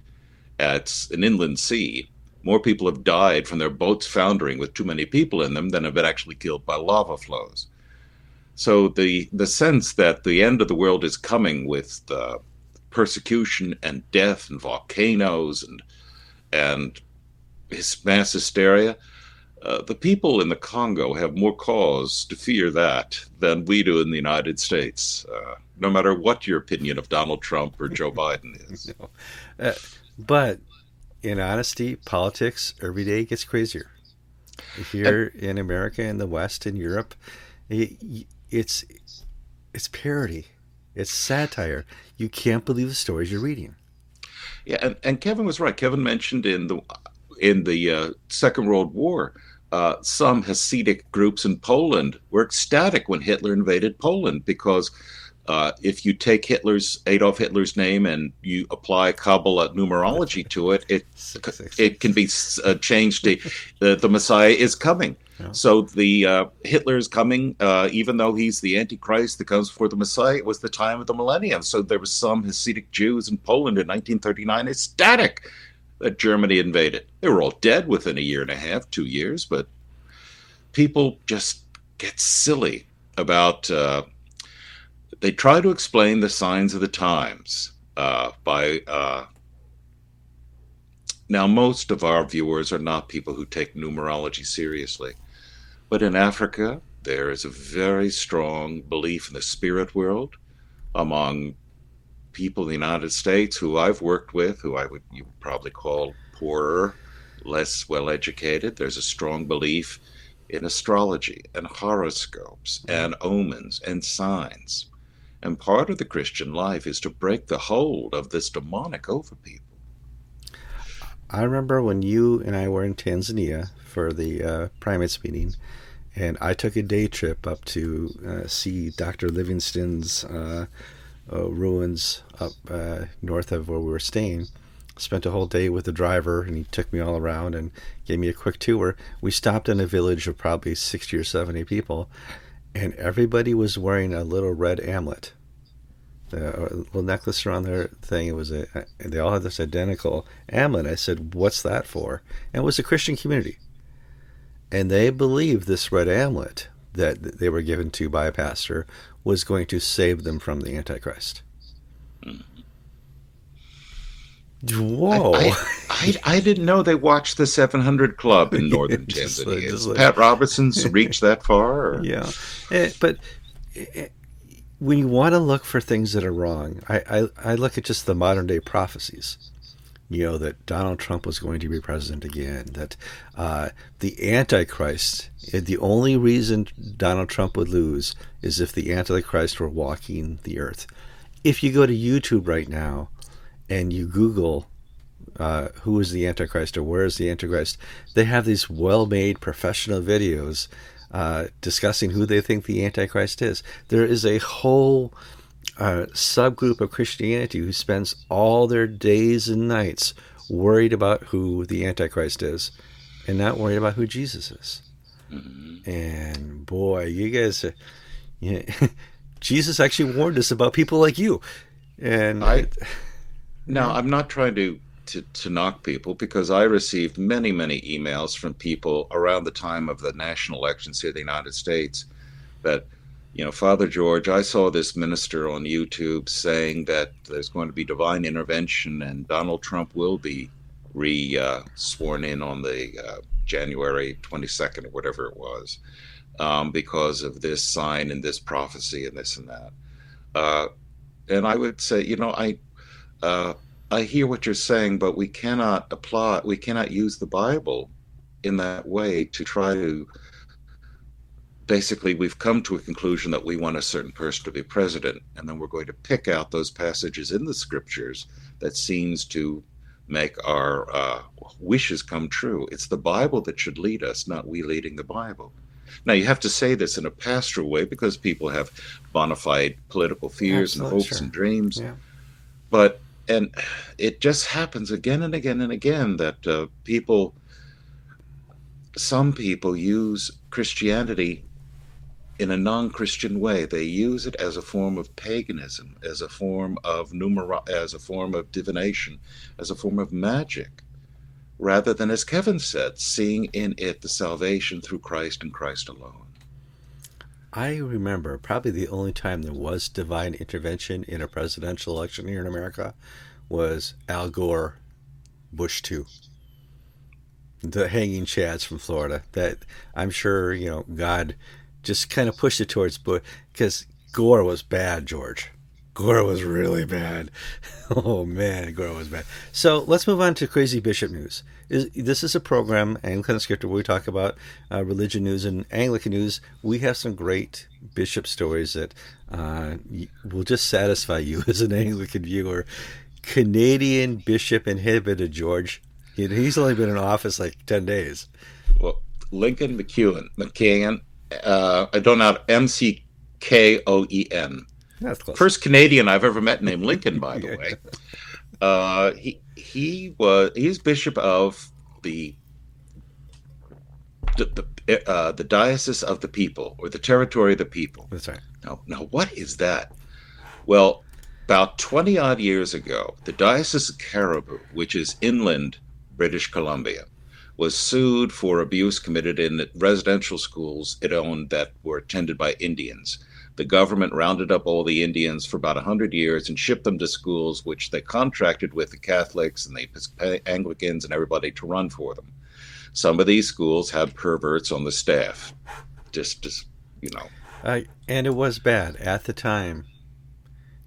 It's 0.58 1.10
an 1.10 1.24
inland 1.24 1.58
sea. 1.58 2.10
More 2.42 2.60
people 2.60 2.86
have 2.86 3.04
died 3.04 3.46
from 3.46 3.58
their 3.58 3.70
boats 3.70 4.06
foundering 4.06 4.58
with 4.58 4.74
too 4.74 4.84
many 4.84 5.06
people 5.06 5.42
in 5.42 5.54
them 5.54 5.70
than 5.70 5.84
have 5.84 5.94
been 5.94 6.04
actually 6.04 6.34
killed 6.34 6.66
by 6.66 6.76
lava 6.76 7.16
flows. 7.16 7.68
So 8.58 8.88
the 8.88 9.28
the 9.32 9.46
sense 9.46 9.92
that 9.92 10.24
the 10.24 10.42
end 10.42 10.60
of 10.60 10.66
the 10.66 10.74
world 10.74 11.04
is 11.04 11.16
coming 11.16 11.68
with 11.68 12.00
uh, 12.10 12.38
persecution 12.90 13.78
and 13.84 14.02
death 14.10 14.50
and 14.50 14.60
volcanoes 14.60 15.62
and 15.62 15.80
and 16.52 17.00
his 17.68 18.04
mass 18.04 18.32
hysteria, 18.32 18.96
uh, 19.62 19.82
the 19.82 19.94
people 19.94 20.40
in 20.40 20.48
the 20.48 20.56
Congo 20.56 21.14
have 21.14 21.36
more 21.36 21.54
cause 21.54 22.24
to 22.24 22.34
fear 22.34 22.72
that 22.72 23.20
than 23.38 23.64
we 23.64 23.84
do 23.84 24.00
in 24.00 24.10
the 24.10 24.16
United 24.16 24.58
States. 24.58 25.24
Uh, 25.32 25.54
no 25.78 25.88
matter 25.88 26.12
what 26.12 26.48
your 26.48 26.58
opinion 26.58 26.98
of 26.98 27.08
Donald 27.08 27.40
Trump 27.40 27.80
or 27.80 27.88
Joe 27.88 28.10
Biden 28.22 28.72
is. 28.72 28.92
No. 28.98 29.08
Uh, 29.60 29.74
but 30.18 30.58
in 31.22 31.38
honesty, 31.38 31.94
politics 31.94 32.74
every 32.82 33.04
day 33.04 33.24
gets 33.24 33.44
crazier. 33.44 33.92
Here 34.90 35.32
in 35.38 35.58
America, 35.58 36.02
in 36.02 36.18
the 36.18 36.26
West, 36.26 36.66
in 36.66 36.74
Europe, 36.74 37.14
it's 38.50 38.84
it's 39.74 39.88
parody, 39.88 40.46
it's 40.94 41.10
satire. 41.10 41.84
You 42.16 42.28
can't 42.28 42.64
believe 42.64 42.88
the 42.88 42.94
stories 42.94 43.30
you're 43.30 43.40
reading. 43.40 43.76
Yeah, 44.64 44.78
and, 44.82 44.96
and 45.02 45.20
Kevin 45.20 45.46
was 45.46 45.60
right. 45.60 45.76
Kevin 45.76 46.02
mentioned 46.02 46.46
in 46.46 46.66
the 46.66 46.80
in 47.40 47.64
the 47.64 47.90
uh, 47.90 48.10
Second 48.28 48.66
World 48.66 48.94
War, 48.94 49.34
uh, 49.72 49.96
some 50.02 50.42
Hasidic 50.42 51.02
groups 51.12 51.44
in 51.44 51.58
Poland 51.58 52.18
were 52.30 52.44
ecstatic 52.44 53.08
when 53.08 53.20
Hitler 53.20 53.52
invaded 53.52 53.98
Poland 53.98 54.44
because 54.44 54.90
uh, 55.46 55.72
if 55.82 56.04
you 56.04 56.12
take 56.12 56.44
Hitler's 56.44 57.00
Adolf 57.06 57.38
Hitler's 57.38 57.76
name 57.76 58.04
and 58.04 58.32
you 58.42 58.66
apply 58.70 59.12
Kabbalah 59.12 59.70
numerology 59.70 60.46
to 60.50 60.72
it, 60.72 60.84
it 60.88 61.06
it 61.78 62.00
can 62.00 62.12
be 62.12 62.28
uh, 62.64 62.74
changed 62.74 63.24
to 63.24 63.38
uh, 63.80 63.94
the 63.94 64.08
Messiah 64.08 64.50
is 64.50 64.74
coming. 64.74 65.16
So 65.52 65.82
the 65.82 66.26
uh, 66.26 66.46
is 66.64 67.08
coming, 67.08 67.54
uh, 67.60 67.88
even 67.92 68.16
though 68.16 68.34
he's 68.34 68.60
the 68.60 68.78
Antichrist 68.78 69.38
that 69.38 69.46
comes 69.46 69.68
before 69.68 69.88
the 69.88 69.96
Messiah. 69.96 70.36
It 70.36 70.44
was 70.44 70.58
the 70.58 70.68
time 70.68 71.00
of 71.00 71.06
the 71.06 71.14
millennium, 71.14 71.62
so 71.62 71.82
there 71.82 71.98
was 71.98 72.12
some 72.12 72.44
Hasidic 72.44 72.90
Jews 72.90 73.28
in 73.28 73.38
Poland 73.38 73.78
in 73.78 73.86
1939 73.86 74.68
ecstatic 74.68 75.42
that 75.98 76.18
Germany 76.18 76.58
invaded. 76.58 77.06
They 77.20 77.28
were 77.28 77.42
all 77.42 77.58
dead 77.60 77.88
within 77.88 78.18
a 78.18 78.22
year 78.22 78.42
and 78.42 78.50
a 78.50 78.56
half, 78.56 78.90
two 78.90 79.04
years, 79.04 79.44
but 79.44 79.68
people 80.72 81.18
just 81.26 81.62
get 81.98 82.18
silly 82.18 82.86
about. 83.16 83.70
Uh, 83.70 84.04
they 85.20 85.32
try 85.32 85.60
to 85.60 85.70
explain 85.70 86.20
the 86.20 86.28
signs 86.28 86.74
of 86.74 86.80
the 86.80 86.88
times 86.88 87.72
uh, 87.96 88.32
by. 88.44 88.80
Uh, 88.86 89.26
now, 91.30 91.46
most 91.46 91.90
of 91.90 92.04
our 92.04 92.24
viewers 92.24 92.72
are 92.72 92.78
not 92.78 93.08
people 93.08 93.34
who 93.34 93.44
take 93.44 93.74
numerology 93.74 94.46
seriously, 94.46 95.12
but 95.88 96.02
in 96.02 96.14
Africa, 96.14 96.80
there 97.02 97.30
is 97.30 97.44
a 97.44 97.48
very 97.48 98.10
strong 98.10 98.82
belief 98.82 99.28
in 99.28 99.34
the 99.34 99.42
spirit 99.42 99.94
world 99.94 100.36
among 100.94 101.54
people 102.32 102.64
in 102.64 102.68
the 102.68 102.74
United 102.74 103.12
States 103.12 103.56
who 103.56 103.78
I've 103.78 104.02
worked 104.02 104.34
with, 104.34 104.60
who 104.60 104.76
I 104.76 104.86
would 104.86 105.02
you 105.12 105.24
would 105.24 105.40
probably 105.40 105.70
call 105.70 106.14
poorer, 106.34 106.94
less 107.44 107.88
well 107.88 108.10
educated. 108.10 108.76
There's 108.76 108.96
a 108.96 109.02
strong 109.02 109.46
belief 109.46 109.98
in 110.48 110.64
astrology 110.64 111.42
and 111.54 111.66
horoscopes 111.66 112.84
and 112.88 113.14
omens 113.20 113.80
and 113.86 114.04
signs. 114.04 114.86
And 115.42 115.58
part 115.58 115.88
of 115.88 115.98
the 115.98 116.04
Christian 116.04 116.52
life 116.52 116.86
is 116.86 117.00
to 117.00 117.10
break 117.10 117.46
the 117.46 117.58
hold 117.58 118.14
of 118.14 118.30
this 118.30 118.50
demonic 118.50 119.08
over 119.08 119.34
people. 119.36 119.66
I 121.30 121.42
remember 121.42 121.82
when 121.82 122.02
you 122.02 122.40
and 122.40 122.56
I 122.56 122.68
were 122.68 122.84
in 122.84 122.94
Tanzania 122.94 123.70
for 123.98 124.12
the 124.12 124.44
uh, 124.44 124.68
primates 124.78 125.24
meeting, 125.24 125.56
and 126.14 126.38
I 126.40 126.54
took 126.54 126.76
a 126.76 126.82
day 126.82 127.08
trip 127.08 127.48
up 127.48 127.64
to 127.64 128.14
uh, 128.24 128.46
see 128.46 128.90
Dr. 128.90 129.28
Livingstone's 129.28 130.22
uh, 130.22 130.66
uh, 131.32 131.48
ruins 131.48 132.22
up 132.38 132.52
uh, 132.70 133.06
north 133.20 133.50
of 133.50 133.68
where 133.68 133.80
we 133.80 133.90
were 133.90 133.98
staying. 133.98 134.46
Spent 134.96 135.26
a 135.26 135.32
whole 135.32 135.46
day 135.46 135.68
with 135.68 135.84
the 135.84 135.90
driver, 135.90 136.42
and 136.42 136.56
he 136.56 136.62
took 136.70 136.92
me 136.92 137.00
all 137.00 137.16
around 137.16 137.56
and 137.56 137.72
gave 138.06 138.20
me 138.20 138.28
a 138.28 138.32
quick 138.32 138.60
tour. 138.60 138.94
We 139.20 139.32
stopped 139.32 139.68
in 139.68 139.80
a 139.80 139.86
village 139.86 140.28
of 140.28 140.38
probably 140.38 140.76
60 140.76 141.16
or 141.16 141.24
70 141.24 141.64
people, 141.64 142.08
and 142.76 142.94
everybody 142.94 143.52
was 143.52 143.76
wearing 143.76 144.14
a 144.14 144.22
little 144.22 144.52
red 144.52 144.78
amulet. 144.78 145.32
a 146.32 146.68
little 146.70 147.02
necklace 147.02 147.44
around 147.44 147.64
their 147.64 147.88
thing. 148.00 148.28
It 148.28 148.36
was 148.36 148.52
a. 148.52 148.66
They 148.98 149.18
all 149.18 149.32
had 149.32 149.42
this 149.42 149.58
identical 149.58 150.24
amulet. 150.48 150.86
I 150.86 150.94
said, 150.94 151.34
"What's 151.34 151.62
that 151.62 151.84
for?" 151.84 152.22
And 152.52 152.62
it 152.62 152.64
was 152.64 152.78
a 152.78 152.84
Christian 152.84 153.16
community, 153.16 153.58
and 154.70 154.90
they 154.90 155.10
believed 155.10 155.66
this 155.66 155.90
red 155.90 156.08
amulet 156.08 156.68
that 156.94 157.38
they 157.38 157.48
were 157.48 157.62
given 157.62 157.90
to 157.92 158.08
by 158.08 158.26
a 158.26 158.32
pastor 158.32 158.86
was 159.24 159.44
going 159.44 159.66
to 159.66 159.80
save 159.80 160.24
them 160.24 160.38
from 160.38 160.60
the 160.60 160.76
Antichrist. 160.76 161.42
Whoa! 164.72 165.34
I, 165.34 165.52
I, 165.88 166.14
I, 166.24 166.40
didn't 166.40 166.64
know 166.64 166.82
they 166.82 166.96
watched 166.96 167.36
the 167.36 167.46
700 167.46 168.16
Club 168.16 168.54
in 168.54 168.68
northern 168.70 169.06
just 169.06 169.46
Tanzania. 169.46 169.72
Like, 169.72 169.86
like, 169.86 169.96
Pat 169.96 170.16
Robertson's 170.16 170.88
reached 170.88 171.20
that 171.20 171.44
far? 171.44 171.94
Or? 171.94 172.00
Yeah, 172.04 172.28
eh, 172.72 172.90
but 172.98 173.18
eh, 173.76 174.08
when 174.80 174.98
you 174.98 175.06
want 175.06 175.34
to 175.34 175.38
look 175.38 175.64
for 175.64 175.80
things 175.80 176.12
that 176.12 176.24
are 176.24 176.32
wrong, 176.32 176.80
I, 176.88 177.02
I, 177.08 177.52
I 177.52 177.54
look 177.54 177.78
at 177.78 177.84
just 177.84 178.06
the 178.06 178.16
modern 178.16 178.48
day 178.48 178.58
prophecies 178.58 179.38
you 180.08 180.24
know, 180.24 180.38
that 180.38 180.64
Donald 180.64 180.98
Trump 180.98 181.26
was 181.26 181.38
going 181.38 181.60
to 181.60 181.68
be 181.68 181.80
president 181.80 182.24
again, 182.24 182.66
that 182.72 182.96
uh, 183.36 183.70
the 183.98 184.32
Antichrist, 184.32 185.28
eh, 185.52 185.60
the 185.60 185.78
only 185.78 186.16
reason 186.16 186.66
Donald 186.96 187.28
Trump 187.28 187.56
would 187.56 187.68
lose 187.68 188.14
is 188.40 188.60
if 188.60 188.72
the 188.72 188.92
Antichrist 188.92 189.60
were 189.60 189.68
walking 189.68 190.38
the 190.44 190.58
earth. 190.58 190.86
If 191.44 191.62
you 191.62 191.72
go 191.72 191.86
to 191.86 191.96
YouTube 191.96 192.48
right 192.48 192.68
now 192.68 193.10
and 193.68 193.92
you 193.92 194.06
Google 194.06 194.66
uh, 195.38 195.68
who 195.82 196.00
is 196.00 196.10
the 196.10 196.26
Antichrist 196.26 196.76
or 196.76 196.82
where 196.82 197.04
is 197.04 197.16
the 197.16 197.30
Antichrist, 197.30 197.78
they 198.14 198.24
have 198.24 198.44
these 198.44 198.68
well 198.68 199.06
made 199.06 199.40
professional 199.40 200.00
videos 200.00 200.68
uh, 201.12 201.46
discussing 201.60 202.10
who 202.10 202.26
they 202.26 202.40
think 202.40 202.64
the 202.64 202.84
Antichrist 202.84 203.40
is. 203.40 203.62
There 203.88 204.04
is 204.04 204.26
a 204.26 204.38
whole 204.38 205.12
a 205.76 206.06
subgroup 206.12 206.80
of 206.80 206.90
Christianity 206.90 207.58
who 207.58 207.72
spends 207.72 208.16
all 208.28 208.66
their 208.66 208.86
days 208.86 209.48
and 209.48 209.68
nights 209.68 210.14
worried 210.48 210.92
about 210.92 211.24
who 211.24 211.66
the 211.66 211.86
Antichrist 211.86 212.42
is 212.42 212.70
and 213.26 213.38
not 213.38 213.58
worried 213.58 213.76
about 213.76 213.94
who 213.94 214.06
Jesus 214.06 214.50
is. 214.50 214.82
Mm-hmm. 215.30 215.90
And 215.90 216.66
boy, 216.66 217.04
you 217.04 217.30
guys, 217.30 217.62
uh, 217.64 217.72
you 218.40 218.52
know, 218.52 218.88
Jesus 219.40 219.78
actually 219.78 220.14
warned 220.14 220.38
us 220.38 220.50
about 220.50 220.72
people 220.72 220.98
like 220.98 221.18
you. 221.18 221.40
And 222.00 222.44
I, 222.44 222.66
now 223.66 223.92
I'm 223.92 224.08
not 224.08 224.28
trying 224.28 224.54
to, 224.56 224.78
to, 225.06 225.22
to 225.22 225.50
knock 225.50 225.82
people 225.82 226.14
because 226.14 226.50
I 226.50 226.64
received 226.64 227.18
many, 227.18 227.52
many 227.52 227.80
emails 227.82 228.36
from 228.36 228.54
people 228.54 229.06
around 229.10 229.44
the 229.44 229.50
time 229.50 229.88
of 229.88 230.00
the 230.00 230.12
national 230.12 230.64
elections 230.64 231.00
here 231.00 231.10
in 231.10 231.14
the 231.14 231.20
United 231.20 231.54
States 231.54 232.06
that 232.62 232.86
you 233.38 233.44
know, 233.44 233.52
Father 233.52 233.86
George, 233.86 234.28
I 234.28 234.42
saw 234.42 234.68
this 234.68 234.96
minister 234.96 235.48
on 235.48 235.62
YouTube 235.62 236.28
saying 236.28 236.86
that 236.86 237.12
there's 237.28 237.48
going 237.48 237.68
to 237.68 237.72
be 237.72 237.84
divine 237.84 238.24
intervention 238.24 239.00
and 239.02 239.28
Donald 239.28 239.62
Trump 239.62 239.94
will 239.94 240.18
be 240.18 240.50
re 240.92 241.38
uh, 241.38 241.60
sworn 241.76 242.24
in 242.24 242.42
on 242.42 242.62
the 242.62 242.98
uh, 242.98 243.18
January 243.44 244.18
22nd 244.22 244.86
or 244.86 244.90
whatever 244.90 245.26
it 245.26 245.36
was 245.36 245.78
um, 246.40 246.72
because 246.72 247.22
of 247.22 247.40
this 247.40 247.62
sign 247.62 248.10
and 248.10 248.24
this 248.24 248.40
prophecy 248.40 249.06
and 249.06 249.16
this 249.16 249.36
and 249.36 249.48
that. 249.48 249.70
Uh, 250.34 250.66
and 251.28 251.46
I 251.46 251.54
would 251.54 251.80
say, 251.80 252.04
you 252.04 252.16
know, 252.16 252.34
I. 252.36 252.58
Uh, 253.22 253.54
I 253.90 254.02
hear 254.02 254.26
what 254.26 254.44
you're 254.44 254.54
saying, 254.54 254.98
but 254.98 255.16
we 255.16 255.26
cannot 255.26 255.90
apply, 255.90 256.42
we 256.44 256.58
cannot 256.58 256.90
use 256.90 257.16
the 257.16 257.26
Bible 257.26 257.88
in 258.42 258.58
that 258.58 258.86
way 258.86 259.24
to 259.24 259.44
try 259.44 259.72
to 259.72 260.06
basically 261.68 262.14
we've 262.14 262.38
come 262.38 262.62
to 262.62 262.74
a 262.74 262.80
conclusion 262.80 263.30
that 263.30 263.44
we 263.44 263.56
want 263.56 263.76
a 263.76 263.82
certain 263.82 264.10
person 264.10 264.44
to 264.44 264.50
be 264.50 264.62
president 264.62 265.22
and 265.36 265.48
then 265.48 265.58
we're 265.58 265.68
going 265.68 265.86
to 265.86 265.92
pick 265.92 266.26
out 266.26 266.50
those 266.50 266.70
passages 266.70 267.30
in 267.30 267.44
the 267.44 267.54
scriptures 267.54 268.26
that 268.58 268.76
seems 268.76 269.24
to 269.24 269.62
make 270.08 270.34
our 270.44 270.90
uh, 270.94 271.22
wishes 271.60 272.02
come 272.02 272.28
true 272.28 272.66
it's 272.72 272.88
the 272.88 272.96
bible 272.96 273.40
that 273.40 273.60
should 273.60 273.78
lead 273.78 274.02
us 274.02 274.26
not 274.26 274.48
we 274.48 274.62
leading 274.62 274.96
the 274.96 275.04
bible 275.04 275.52
Now, 276.04 276.12
you 276.12 276.24
have 276.24 276.40
to 276.40 276.48
say 276.48 276.74
this 276.74 276.98
in 276.98 277.06
a 277.06 277.10
pastoral 277.10 277.70
way 277.70 277.84
because 277.84 278.16
people 278.16 278.48
have 278.48 278.70
bona 279.12 279.36
fide 279.36 279.76
political 279.88 280.28
fears 280.28 280.72
Absolutely, 280.72 280.96
and 280.96 281.02
hopes 281.02 281.16
sure. 281.16 281.24
and 281.24 281.32
dreams. 281.32 281.80
Yeah. 281.80 281.94
But, 282.70 283.00
and 283.28 283.54
it 283.98 284.20
just 284.20 284.46
happens 284.46 284.90
again 284.90 285.22
and 285.22 285.34
again 285.34 285.60
and 285.60 285.72
again 285.72 286.16
that 286.16 286.46
uh, 286.46 286.66
people, 286.84 287.34
some 288.96 289.32
people 289.32 289.76
use 289.76 290.30
Christianity 290.50 291.44
in 292.38 292.50
a 292.50 292.56
non-Christian 292.56 293.40
way. 293.40 293.64
They 293.64 293.82
use 293.82 294.26
it 294.26 294.36
as 294.36 294.56
a 294.56 294.62
form 294.62 294.96
of 294.98 295.14
paganism, 295.16 295.96
as 296.02 296.20
a 296.20 296.28
form 296.28 296.78
of 296.84 297.10
numer, 297.10 297.68
as 297.68 297.94
a 297.94 297.98
form 297.98 298.34
of 298.34 298.52
divination, 298.52 299.18
as 299.58 299.70
a 299.70 299.74
form 299.74 299.98
of 299.98 300.12
magic, 300.12 300.82
rather 301.58 301.92
than, 301.92 302.10
as 302.10 302.24
Kevin 302.24 302.58
said, 302.58 302.98
seeing 302.98 303.46
in 303.46 303.74
it 303.78 304.02
the 304.02 304.08
salvation 304.08 304.80
through 304.80 305.00
Christ 305.00 305.42
and 305.42 305.52
Christ 305.52 305.88
alone. 305.88 306.26
I 307.52 307.76
remember 307.76 308.38
probably 308.38 308.70
the 308.70 308.88
only 308.88 309.12
time 309.12 309.42
there 309.42 309.52
was 309.52 309.88
divine 309.88 310.34
intervention 310.34 311.02
in 311.04 311.22
a 311.22 311.26
presidential 311.26 311.96
election 311.96 312.28
here 312.28 312.40
in 312.40 312.46
America 312.46 312.94
was 313.48 313.94
Al 314.08 314.28
Gore, 314.28 314.76
Bush 315.50 315.80
two, 315.80 316.04
the 317.62 317.88
hanging 317.88 318.26
chads 318.26 318.64
from 318.64 318.78
Florida. 318.78 319.22
That 319.32 319.58
I'm 319.94 320.10
sure 320.10 320.52
you 320.52 320.66
know 320.66 320.84
God 320.94 321.36
just 321.82 322.10
kind 322.10 322.28
of 322.28 322.36
pushed 322.36 322.60
it 322.60 322.68
towards 322.68 322.98
Bush 322.98 323.22
because 323.52 323.86
Gore 324.12 324.44
was 324.44 324.62
bad, 324.62 325.06
George. 325.06 325.50
Gore 325.98 326.22
was 326.22 326.44
really 326.44 326.84
bad. 326.84 327.30
oh 327.90 328.24
man, 328.24 328.72
Gore 328.72 328.94
was 328.94 329.08
bad. 329.08 329.24
So 329.50 329.80
let's 329.80 330.06
move 330.06 330.20
on 330.20 330.34
to 330.34 330.46
crazy 330.46 330.78
bishop 330.78 331.10
news. 331.10 331.42
This 331.68 332.22
is 332.22 332.36
a 332.36 332.40
program, 332.40 332.98
Anglican 333.02 333.36
Unscripted, 333.36 333.64
where 333.64 333.74
we 333.74 333.82
talk 333.82 334.06
about 334.06 334.36
uh, 334.70 334.84
religion 334.84 335.24
news 335.24 335.44
and 335.44 335.66
Anglican 335.72 336.12
news. 336.12 336.40
We 336.62 336.78
have 336.78 336.96
some 336.96 337.16
great 337.16 337.66
bishop 337.94 338.28
stories 338.28 338.74
that 338.74 338.94
uh, 339.30 339.78
will 340.24 340.44
just 340.44 340.68
satisfy 340.68 341.18
you 341.18 341.42
as 341.48 341.60
an 341.60 341.72
Anglican 341.72 342.22
viewer. 342.22 342.64
Canadian 343.22 344.16
bishop 344.16 344.68
inhibited, 344.68 345.32
George. 345.32 345.82
He's 346.14 346.56
only 346.56 346.74
been 346.74 346.90
in 346.90 346.96
office 346.96 347.38
like 347.38 347.66
10 347.66 347.86
days. 347.86 348.28
Well, 348.80 349.02
Lincoln 349.30 349.76
McEwen, 349.76 350.28
McCann 350.36 351.00
uh, 351.44 351.86
I 351.92 351.98
don't 351.98 352.18
know 352.18 352.38
M 352.48 352.68
C 352.68 353.04
K 353.40 353.80
O 353.86 354.06
E 354.08 354.26
N. 354.30 354.66
First 355.36 355.62
Canadian 355.62 356.08
I've 356.08 356.24
ever 356.24 356.40
met 356.40 356.62
named 356.62 356.84
Lincoln, 356.84 357.20
by 357.20 357.38
the 357.38 357.46
way. 357.56 357.74
Uh, 358.60 359.12
he 359.12 359.40
he 359.56 360.14
was 360.18 360.50
he's 360.56 360.78
bishop 360.78 361.16
of 361.18 361.70
the 362.02 362.34
the 364.36 364.66
the, 364.86 365.08
uh, 365.08 365.32
the 365.32 365.44
diocese 365.44 366.02
of 366.02 366.20
the 366.20 366.28
people 366.28 366.74
or 366.78 366.88
the 366.88 366.98
territory 366.98 367.52
of 367.52 367.58
the 367.58 367.64
people. 367.64 368.08
That's 368.10 368.28
right. 368.28 368.40
Now, 368.64 368.80
now 368.86 369.04
what 369.10 369.32
is 369.32 369.58
that? 369.58 369.92
Well, 370.66 371.04
about 371.44 371.78
twenty 371.78 372.18
odd 372.18 372.40
years 372.40 372.74
ago, 372.74 373.14
the 373.24 373.32
diocese 373.32 373.90
of 373.90 373.98
Cariboo, 373.98 374.60
which 374.72 374.94
is 374.96 375.16
inland 375.20 375.78
British 376.16 376.50
Columbia, 376.50 377.04
was 377.58 377.76
sued 377.76 378.32
for 378.32 378.60
abuse 378.60 379.00
committed 379.00 379.38
in 379.38 379.66
residential 379.74 380.38
schools 380.38 380.96
it 381.02 381.12
owned 381.12 381.50
that 381.50 381.72
were 381.82 381.98
attended 381.98 382.38
by 382.38 382.52
Indians. 382.60 383.18
The 383.56 383.64
government 383.64 384.14
rounded 384.14 384.52
up 384.52 384.64
all 384.64 384.84
the 384.84 385.02
Indians 385.02 385.44
for 385.44 385.56
about 385.56 385.74
100 385.74 386.14
years 386.14 386.48
and 386.48 386.56
shipped 386.56 386.84
them 386.84 386.98
to 386.98 387.08
schools 387.08 387.66
which 387.66 387.90
they 387.90 388.00
contracted 388.00 388.72
with 388.72 388.92
the 388.92 388.96
Catholics 388.96 389.66
and 389.66 389.76
the 389.76 390.40
Anglicans 390.46 391.04
and 391.04 391.12
everybody 391.12 391.50
to 391.50 391.66
run 391.66 391.90
for 391.90 392.14
them. 392.14 392.32
Some 392.92 393.18
of 393.18 393.26
these 393.26 393.48
schools 393.48 393.90
had 393.90 394.14
perverts 394.14 394.70
on 394.70 394.84
the 394.84 394.92
staff. 394.92 395.52
Just, 396.12 396.42
just 396.42 396.66
you 397.02 397.10
know. 397.12 397.26
Uh, 397.64 397.80
and 398.06 398.28
it 398.28 398.36
was 398.36 398.60
bad 398.60 398.94
at 398.96 399.24
the 399.24 399.32
time 399.32 399.84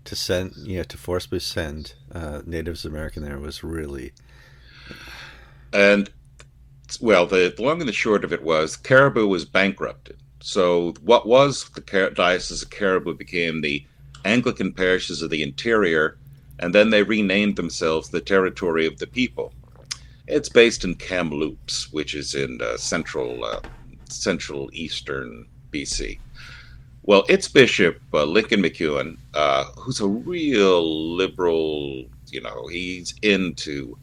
to 0.05 0.15
send, 0.15 0.53
you 0.55 0.77
know, 0.77 0.83
to 0.83 0.97
forcibly 0.97 1.39
send 1.39 1.95
uh, 2.13 2.41
Natives 2.45 2.85
American 2.85 3.23
there 3.23 3.37
was 3.37 3.61
really. 3.61 4.13
And 5.73 6.09
well, 6.99 7.25
the, 7.25 7.53
long 7.59 7.79
and 7.79 7.87
the 7.87 7.93
short 7.93 8.23
of 8.23 8.33
it 8.33 8.43
was 8.43 8.75
Cariboo 8.75 9.27
was 9.27 9.45
bankrupted. 9.45 10.17
So 10.41 10.93
what 11.01 11.27
was 11.27 11.69
the 11.69 12.11
Diocese 12.15 12.63
of 12.63 12.71
Cariboo 12.71 13.13
became 13.13 13.61
the 13.61 13.85
Anglican 14.25 14.73
parishes 14.73 15.21
of 15.21 15.29
the 15.29 15.43
interior, 15.43 16.17
and 16.59 16.73
then 16.73 16.89
they 16.89 17.03
renamed 17.03 17.55
themselves 17.55 18.09
the 18.09 18.21
Territory 18.21 18.85
of 18.85 18.97
the 18.97 19.07
People. 19.07 19.53
It's 20.27 20.49
based 20.49 20.83
in 20.83 20.95
Kamloops, 20.95 21.91
which 21.91 22.15
is 22.15 22.35
in 22.35 22.59
uh, 22.61 22.77
central 22.77 23.43
uh, 23.43 23.61
central 24.09 24.69
eastern 24.73 25.45
BC. 25.71 26.19
Well, 27.03 27.25
its 27.27 27.47
bishop 27.47 27.99
uh, 28.13 28.25
Lincoln 28.25 28.61
McEwen, 28.61 29.17
uh, 29.33 29.65
who's 29.77 30.01
a 30.01 30.07
real 30.07 31.15
liberal, 31.15 32.05
you 32.27 32.41
know, 32.41 32.67
he's 32.67 33.15
into 33.23 33.97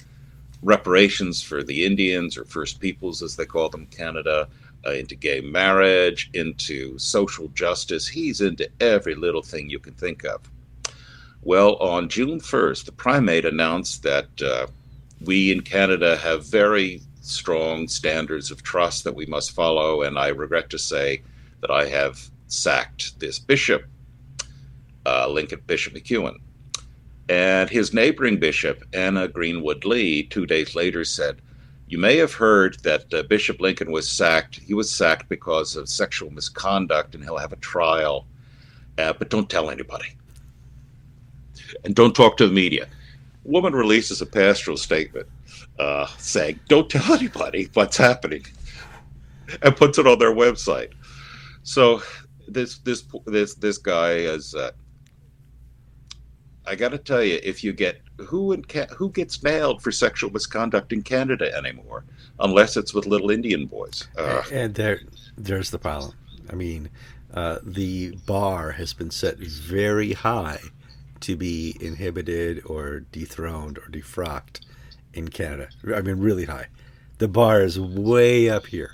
reparations 0.62 1.42
for 1.42 1.62
the 1.62 1.84
Indians 1.84 2.36
or 2.36 2.44
First 2.44 2.80
Peoples, 2.80 3.22
as 3.22 3.36
they 3.36 3.46
call 3.46 3.68
them, 3.68 3.86
Canada, 3.86 4.48
uh, 4.86 4.92
into 4.92 5.14
gay 5.14 5.40
marriage, 5.40 6.30
into 6.34 6.98
social 6.98 7.48
justice. 7.48 8.06
He's 8.06 8.40
into 8.40 8.68
every 8.80 9.14
little 9.14 9.42
thing 9.42 9.68
you 9.68 9.78
can 9.78 9.94
think 9.94 10.24
of. 10.24 10.40
Well, 11.42 11.76
on 11.76 12.08
June 12.08 12.40
1st, 12.40 12.84
the 12.84 12.92
primate 12.92 13.44
announced 13.44 14.02
that 14.02 14.42
uh, 14.42 14.66
we 15.20 15.52
in 15.52 15.60
Canada 15.62 16.16
have 16.16 16.46
very 16.46 17.00
strong 17.20 17.88
standards 17.88 18.50
of 18.50 18.62
trust 18.62 19.04
that 19.04 19.14
we 19.14 19.26
must 19.26 19.52
follow, 19.52 20.02
and 20.02 20.18
I 20.18 20.28
regret 20.28 20.70
to 20.70 20.78
say 20.78 21.22
that 21.60 21.70
I 21.70 21.86
have 21.88 22.20
sacked 22.48 23.18
this 23.20 23.38
bishop, 23.38 23.84
uh, 25.06 25.28
Lincoln 25.28 25.60
Bishop 25.66 25.94
McEwen. 25.94 26.38
And 27.28 27.68
his 27.68 27.92
neighboring 27.92 28.38
bishop, 28.38 28.84
Anna 28.92 29.28
Greenwood 29.28 29.84
Lee, 29.84 30.24
two 30.24 30.46
days 30.46 30.74
later 30.74 31.04
said, 31.04 31.42
You 31.86 31.98
may 31.98 32.16
have 32.16 32.32
heard 32.32 32.78
that 32.84 33.12
uh, 33.12 33.22
Bishop 33.24 33.60
Lincoln 33.60 33.90
was 33.90 34.08
sacked. 34.08 34.56
He 34.60 34.72
was 34.74 34.90
sacked 34.90 35.28
because 35.28 35.76
of 35.76 35.88
sexual 35.88 36.30
misconduct, 36.30 37.14
and 37.14 37.22
he'll 37.22 37.36
have 37.36 37.52
a 37.52 37.56
trial. 37.56 38.26
Uh, 38.96 39.12
but 39.12 39.28
don't 39.30 39.50
tell 39.50 39.70
anybody. 39.70 40.14
And 41.84 41.94
don't 41.94 42.16
talk 42.16 42.38
to 42.38 42.46
the 42.46 42.54
media. 42.54 42.88
Woman 43.44 43.74
releases 43.74 44.20
a 44.22 44.26
pastoral 44.26 44.76
statement 44.76 45.26
uh, 45.78 46.06
saying, 46.18 46.60
Don't 46.68 46.88
tell 46.88 47.14
anybody 47.18 47.68
what's 47.74 47.96
happening, 47.96 48.44
and 49.62 49.76
puts 49.76 49.98
it 49.98 50.06
on 50.06 50.18
their 50.18 50.34
website. 50.34 50.92
So 51.62 52.02
this 52.46 52.78
this 52.78 53.04
this 53.26 53.54
this 53.54 53.76
guy 53.76 54.12
is 54.12 54.54
uh, 54.54 54.70
I 56.68 56.74
got 56.74 56.90
to 56.90 56.98
tell 56.98 57.24
you, 57.24 57.40
if 57.42 57.64
you 57.64 57.72
get 57.72 58.00
who 58.18 58.52
in 58.52 58.64
who 58.96 59.10
gets 59.10 59.42
nailed 59.42 59.82
for 59.82 59.90
sexual 59.90 60.30
misconduct 60.30 60.92
in 60.92 61.02
Canada 61.02 61.54
anymore, 61.56 62.04
unless 62.40 62.76
it's 62.76 62.92
with 62.92 63.06
little 63.06 63.30
Indian 63.30 63.66
boys. 63.66 64.06
And 64.52 64.74
there, 64.74 65.00
there's 65.36 65.70
the 65.70 65.78
problem. 65.78 66.12
I 66.50 66.54
mean, 66.54 66.90
uh, 67.34 67.58
the 67.62 68.16
bar 68.26 68.72
has 68.72 68.92
been 68.92 69.10
set 69.10 69.38
very 69.38 70.12
high 70.12 70.60
to 71.20 71.36
be 71.36 71.76
inhibited 71.80 72.62
or 72.64 73.00
dethroned 73.00 73.78
or 73.78 73.88
defrocked 73.90 74.60
in 75.14 75.28
Canada. 75.28 75.68
I 75.94 76.00
mean, 76.00 76.18
really 76.18 76.44
high. 76.44 76.66
The 77.18 77.28
bar 77.28 77.62
is 77.62 77.80
way 77.80 78.48
up 78.48 78.66
here. 78.66 78.92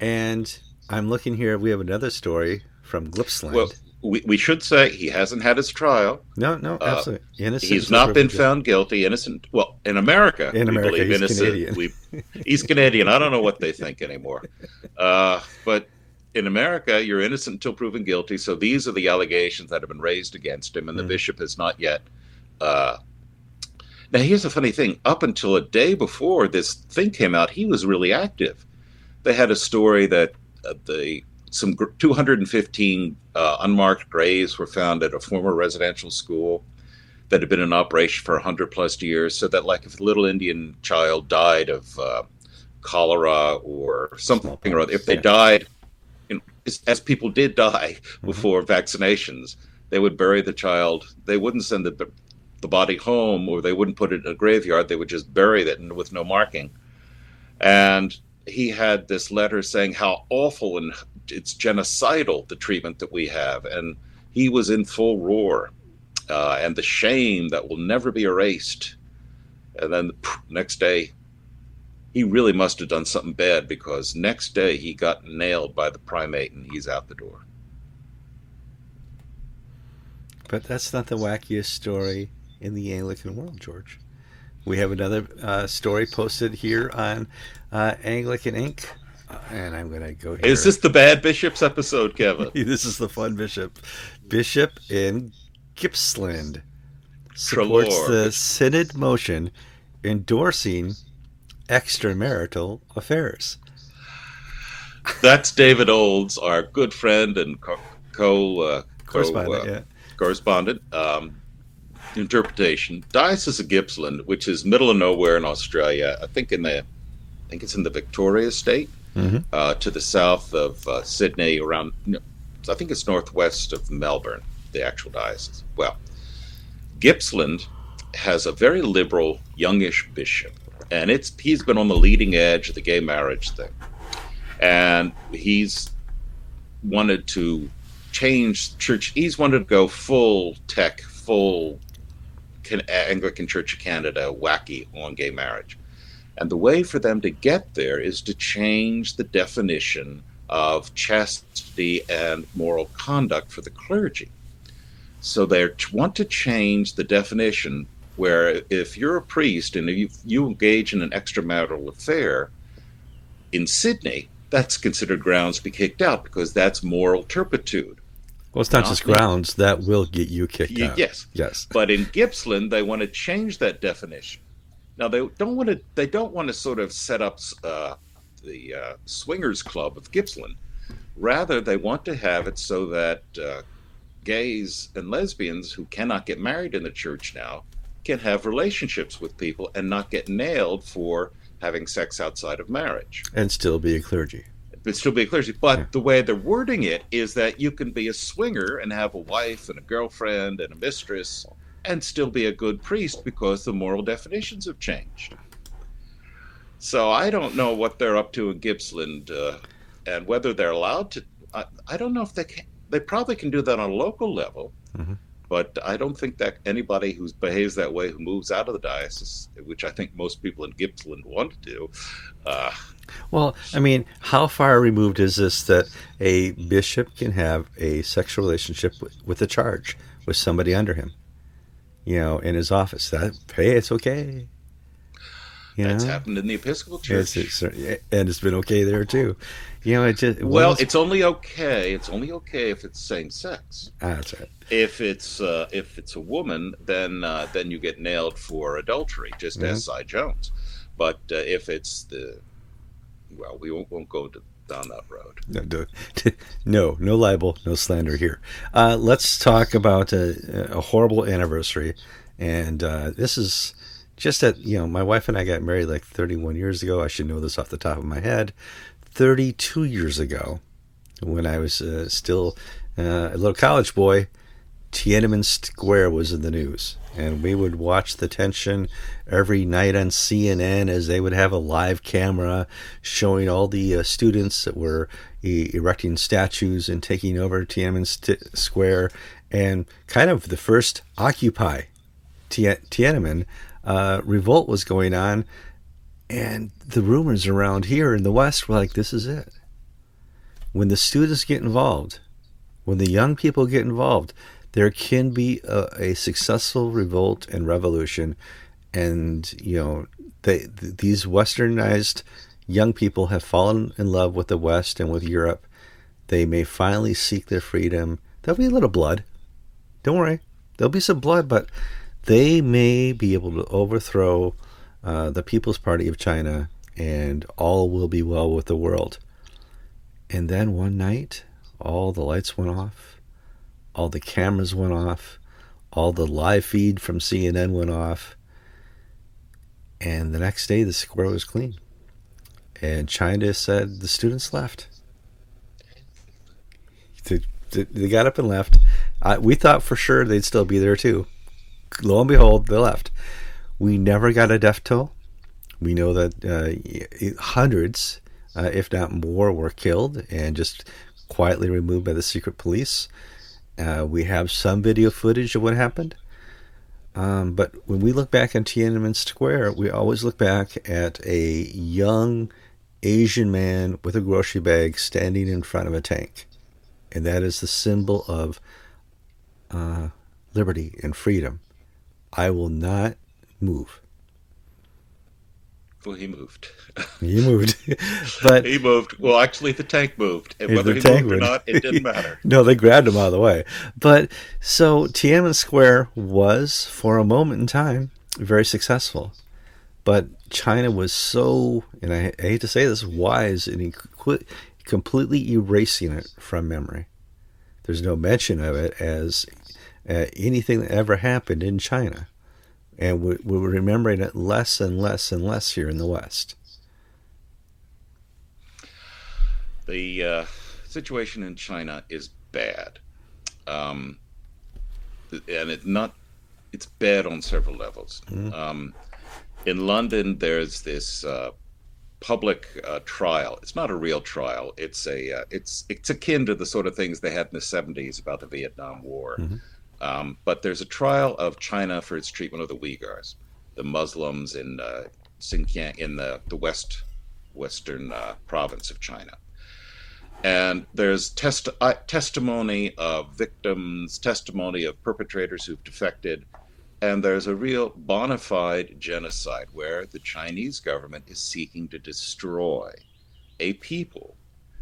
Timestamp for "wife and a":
199.18-199.82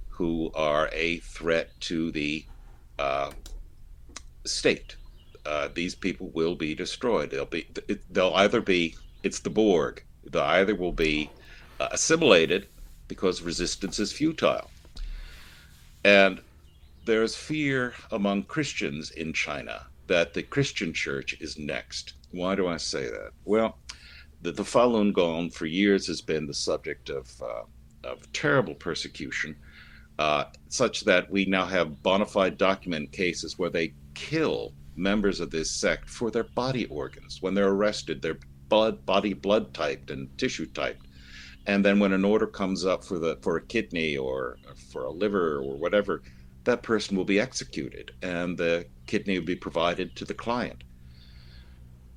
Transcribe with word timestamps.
who 0.09 0.51
are 0.55 0.89
a 0.93 1.19
threat 1.19 1.69
to 1.81 2.11
the 2.11 2.45
uh, 2.99 3.31
state 4.45 4.97
uh, 5.47 5.69
these 5.73 5.95
people 5.95 6.31
will 6.35 6.55
be 6.57 6.75
destroyed. 6.75 7.31
They'll 7.31 7.47
be 7.47 7.69
they'll 8.11 8.35
either 8.35 8.61
be 8.61 8.97
it's 9.23 9.41
the 9.41 9.51
Borg. 9.51 10.03
They 10.25 10.41
either 10.41 10.75
will 10.75 10.93
be 10.93 11.31
uh, 11.79 11.89
assimilated 11.93 12.67
because 13.09 13.43
resistance 13.43 13.99
is 14.01 14.13
futile, 14.13 14.71
and 16.05 16.41
there's 17.05 17.37
fear 17.37 17.95
among 18.11 18.43
Christians 18.45 19.11
in 19.13 19.33
China 19.33 19.87
that 20.09 20.35
the 20.35 20.43
Christian 20.43 20.93
church 20.93 21.37
is 21.41 21.59
next. 21.59 22.15
Why 22.33 22.57
do 22.57 22.67
I 22.67 22.77
say 22.77 23.05
that? 23.05 23.31
Well, 23.45 23.79
the, 24.43 24.53
the 24.53 24.65
Falun 24.65 25.13
Gong 25.13 25.51
for 25.51 25.67
years 25.67 26.07
has 26.09 26.21
been 26.21 26.47
the 26.47 26.55
subject 26.55 27.09
of 27.09 27.31
uh, 27.41 27.63
of 28.03 28.33
terrible 28.33 28.75
persecution, 28.75 29.57
uh, 30.19 30.45
such 30.69 31.05
that 31.05 31.31
we 31.31 31.45
now 31.45 31.67
have 31.67 32.03
bona 32.03 32.27
fide 32.27 32.59
document 32.59 33.13
cases 33.13 33.59
where 33.59 33.71
they 33.71 33.95
kill 34.15 34.73
members 34.97 35.41
of 35.41 35.51
this 35.51 35.71
sect 35.71 36.09
for 36.09 36.31
their 36.31 36.45
body 36.45 36.87
organs. 36.87 37.41
When 37.41 37.55
they're 37.55 37.69
arrested, 37.69 38.23
their 38.23 38.39
blood, 38.69 39.05
body 39.07 39.35
blood 39.35 39.75
typed 39.75 40.11
and 40.11 40.37
tissue 40.39 40.67
typed. 40.67 41.07
And 41.67 41.85
then 41.85 41.99
when 41.99 42.13
an 42.13 42.25
order 42.25 42.47
comes 42.47 42.85
up 42.85 43.05
for 43.05 43.19
the 43.19 43.39
for 43.43 43.57
a 43.57 43.63
kidney 43.63 44.17
or 44.17 44.59
for 44.93 45.05
a 45.05 45.11
liver 45.11 45.57
or 45.57 45.77
whatever, 45.77 46.23
that 46.65 46.83
person 46.83 47.17
will 47.17 47.25
be 47.25 47.41
executed 47.41 48.13
and 48.23 48.57
the 48.57 48.87
kidney 49.07 49.39
will 49.39 49.47
be 49.47 49.57
provided 49.57 50.15
to 50.17 50.25
the 50.25 50.35
client. 50.35 50.85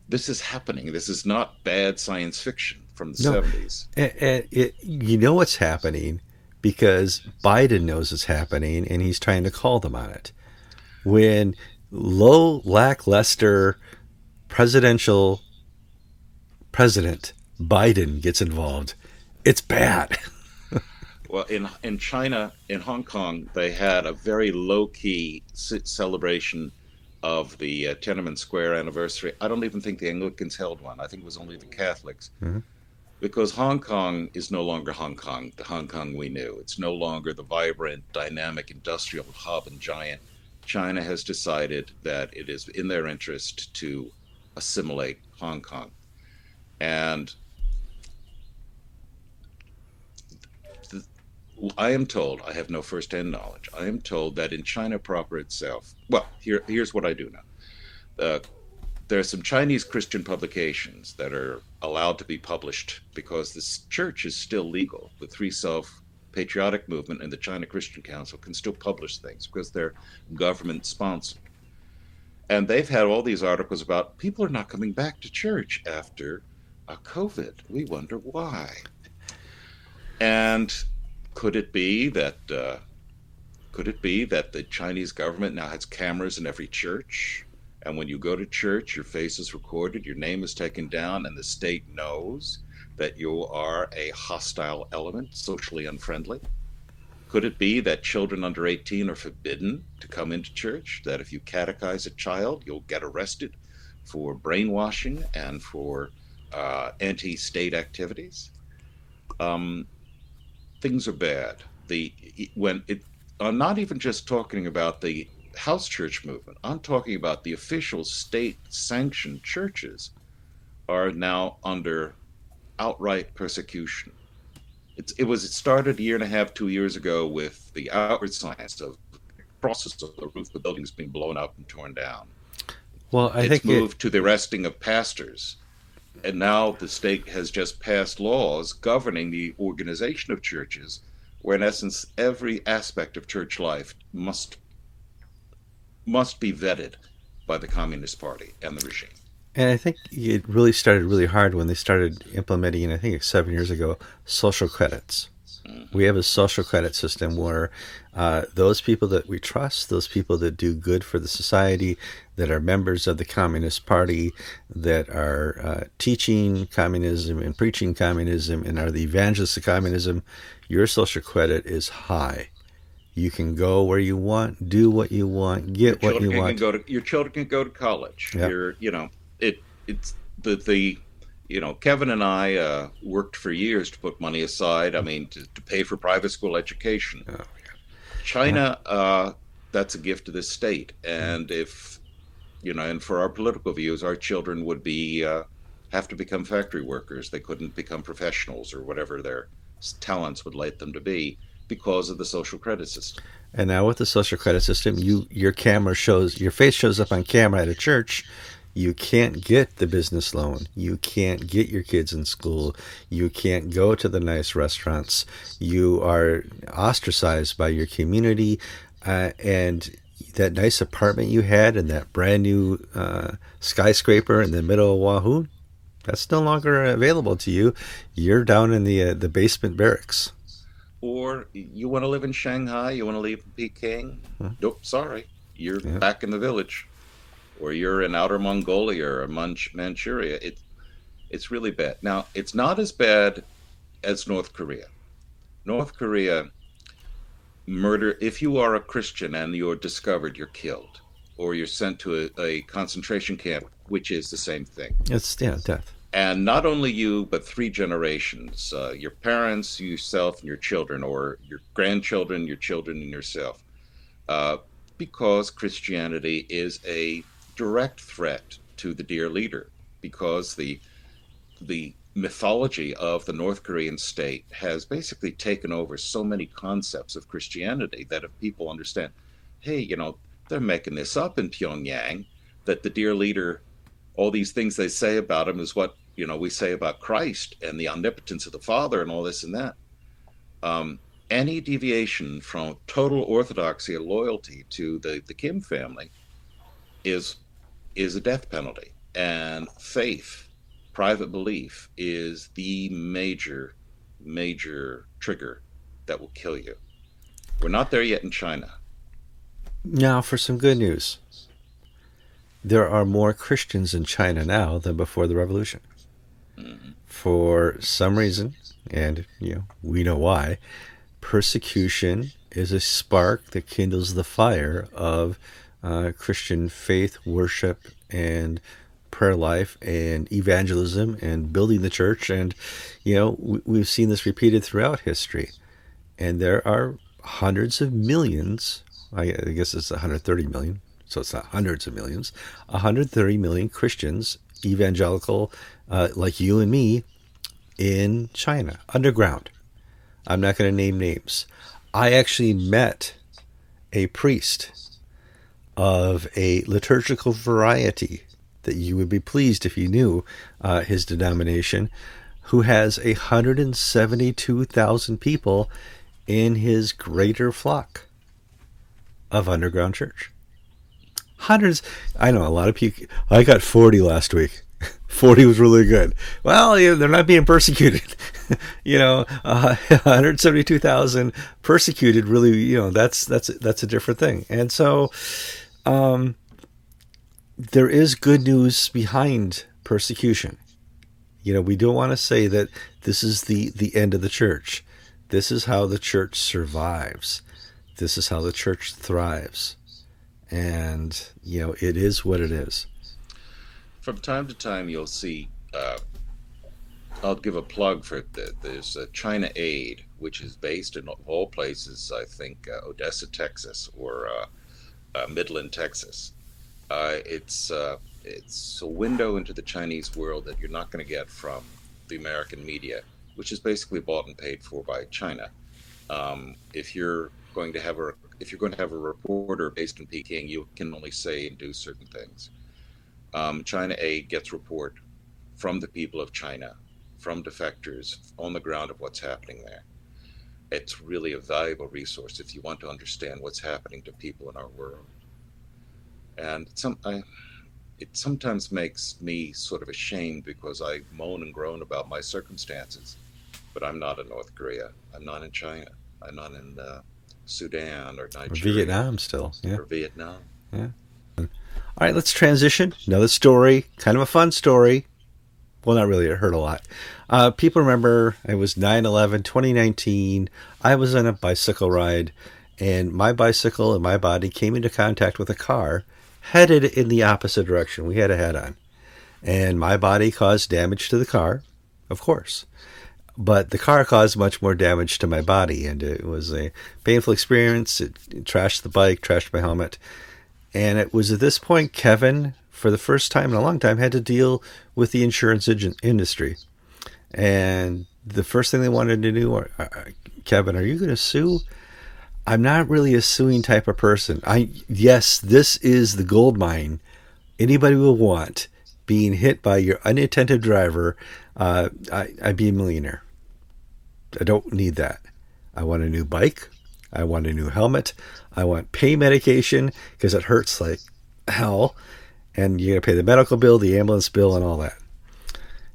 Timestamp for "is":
0.29-0.41, 1.09-1.25, 34.33-34.49, 42.47-42.67, 64.23-64.35, 89.39-89.53, 90.43-90.53, 171.65-171.89, 254.09-254.31, 266.49-266.79, 285.59-285.75, 297.05-297.37, 297.95-298.15, 301.97-302.49, 322.51-322.71, 387.89-388.15, 393.23-393.43, 395.51-395.65, 398.17-398.29, 401.97-402.25, 402.51-402.87, 410.41-410.55, 423.51-423.59, 505.77-506.15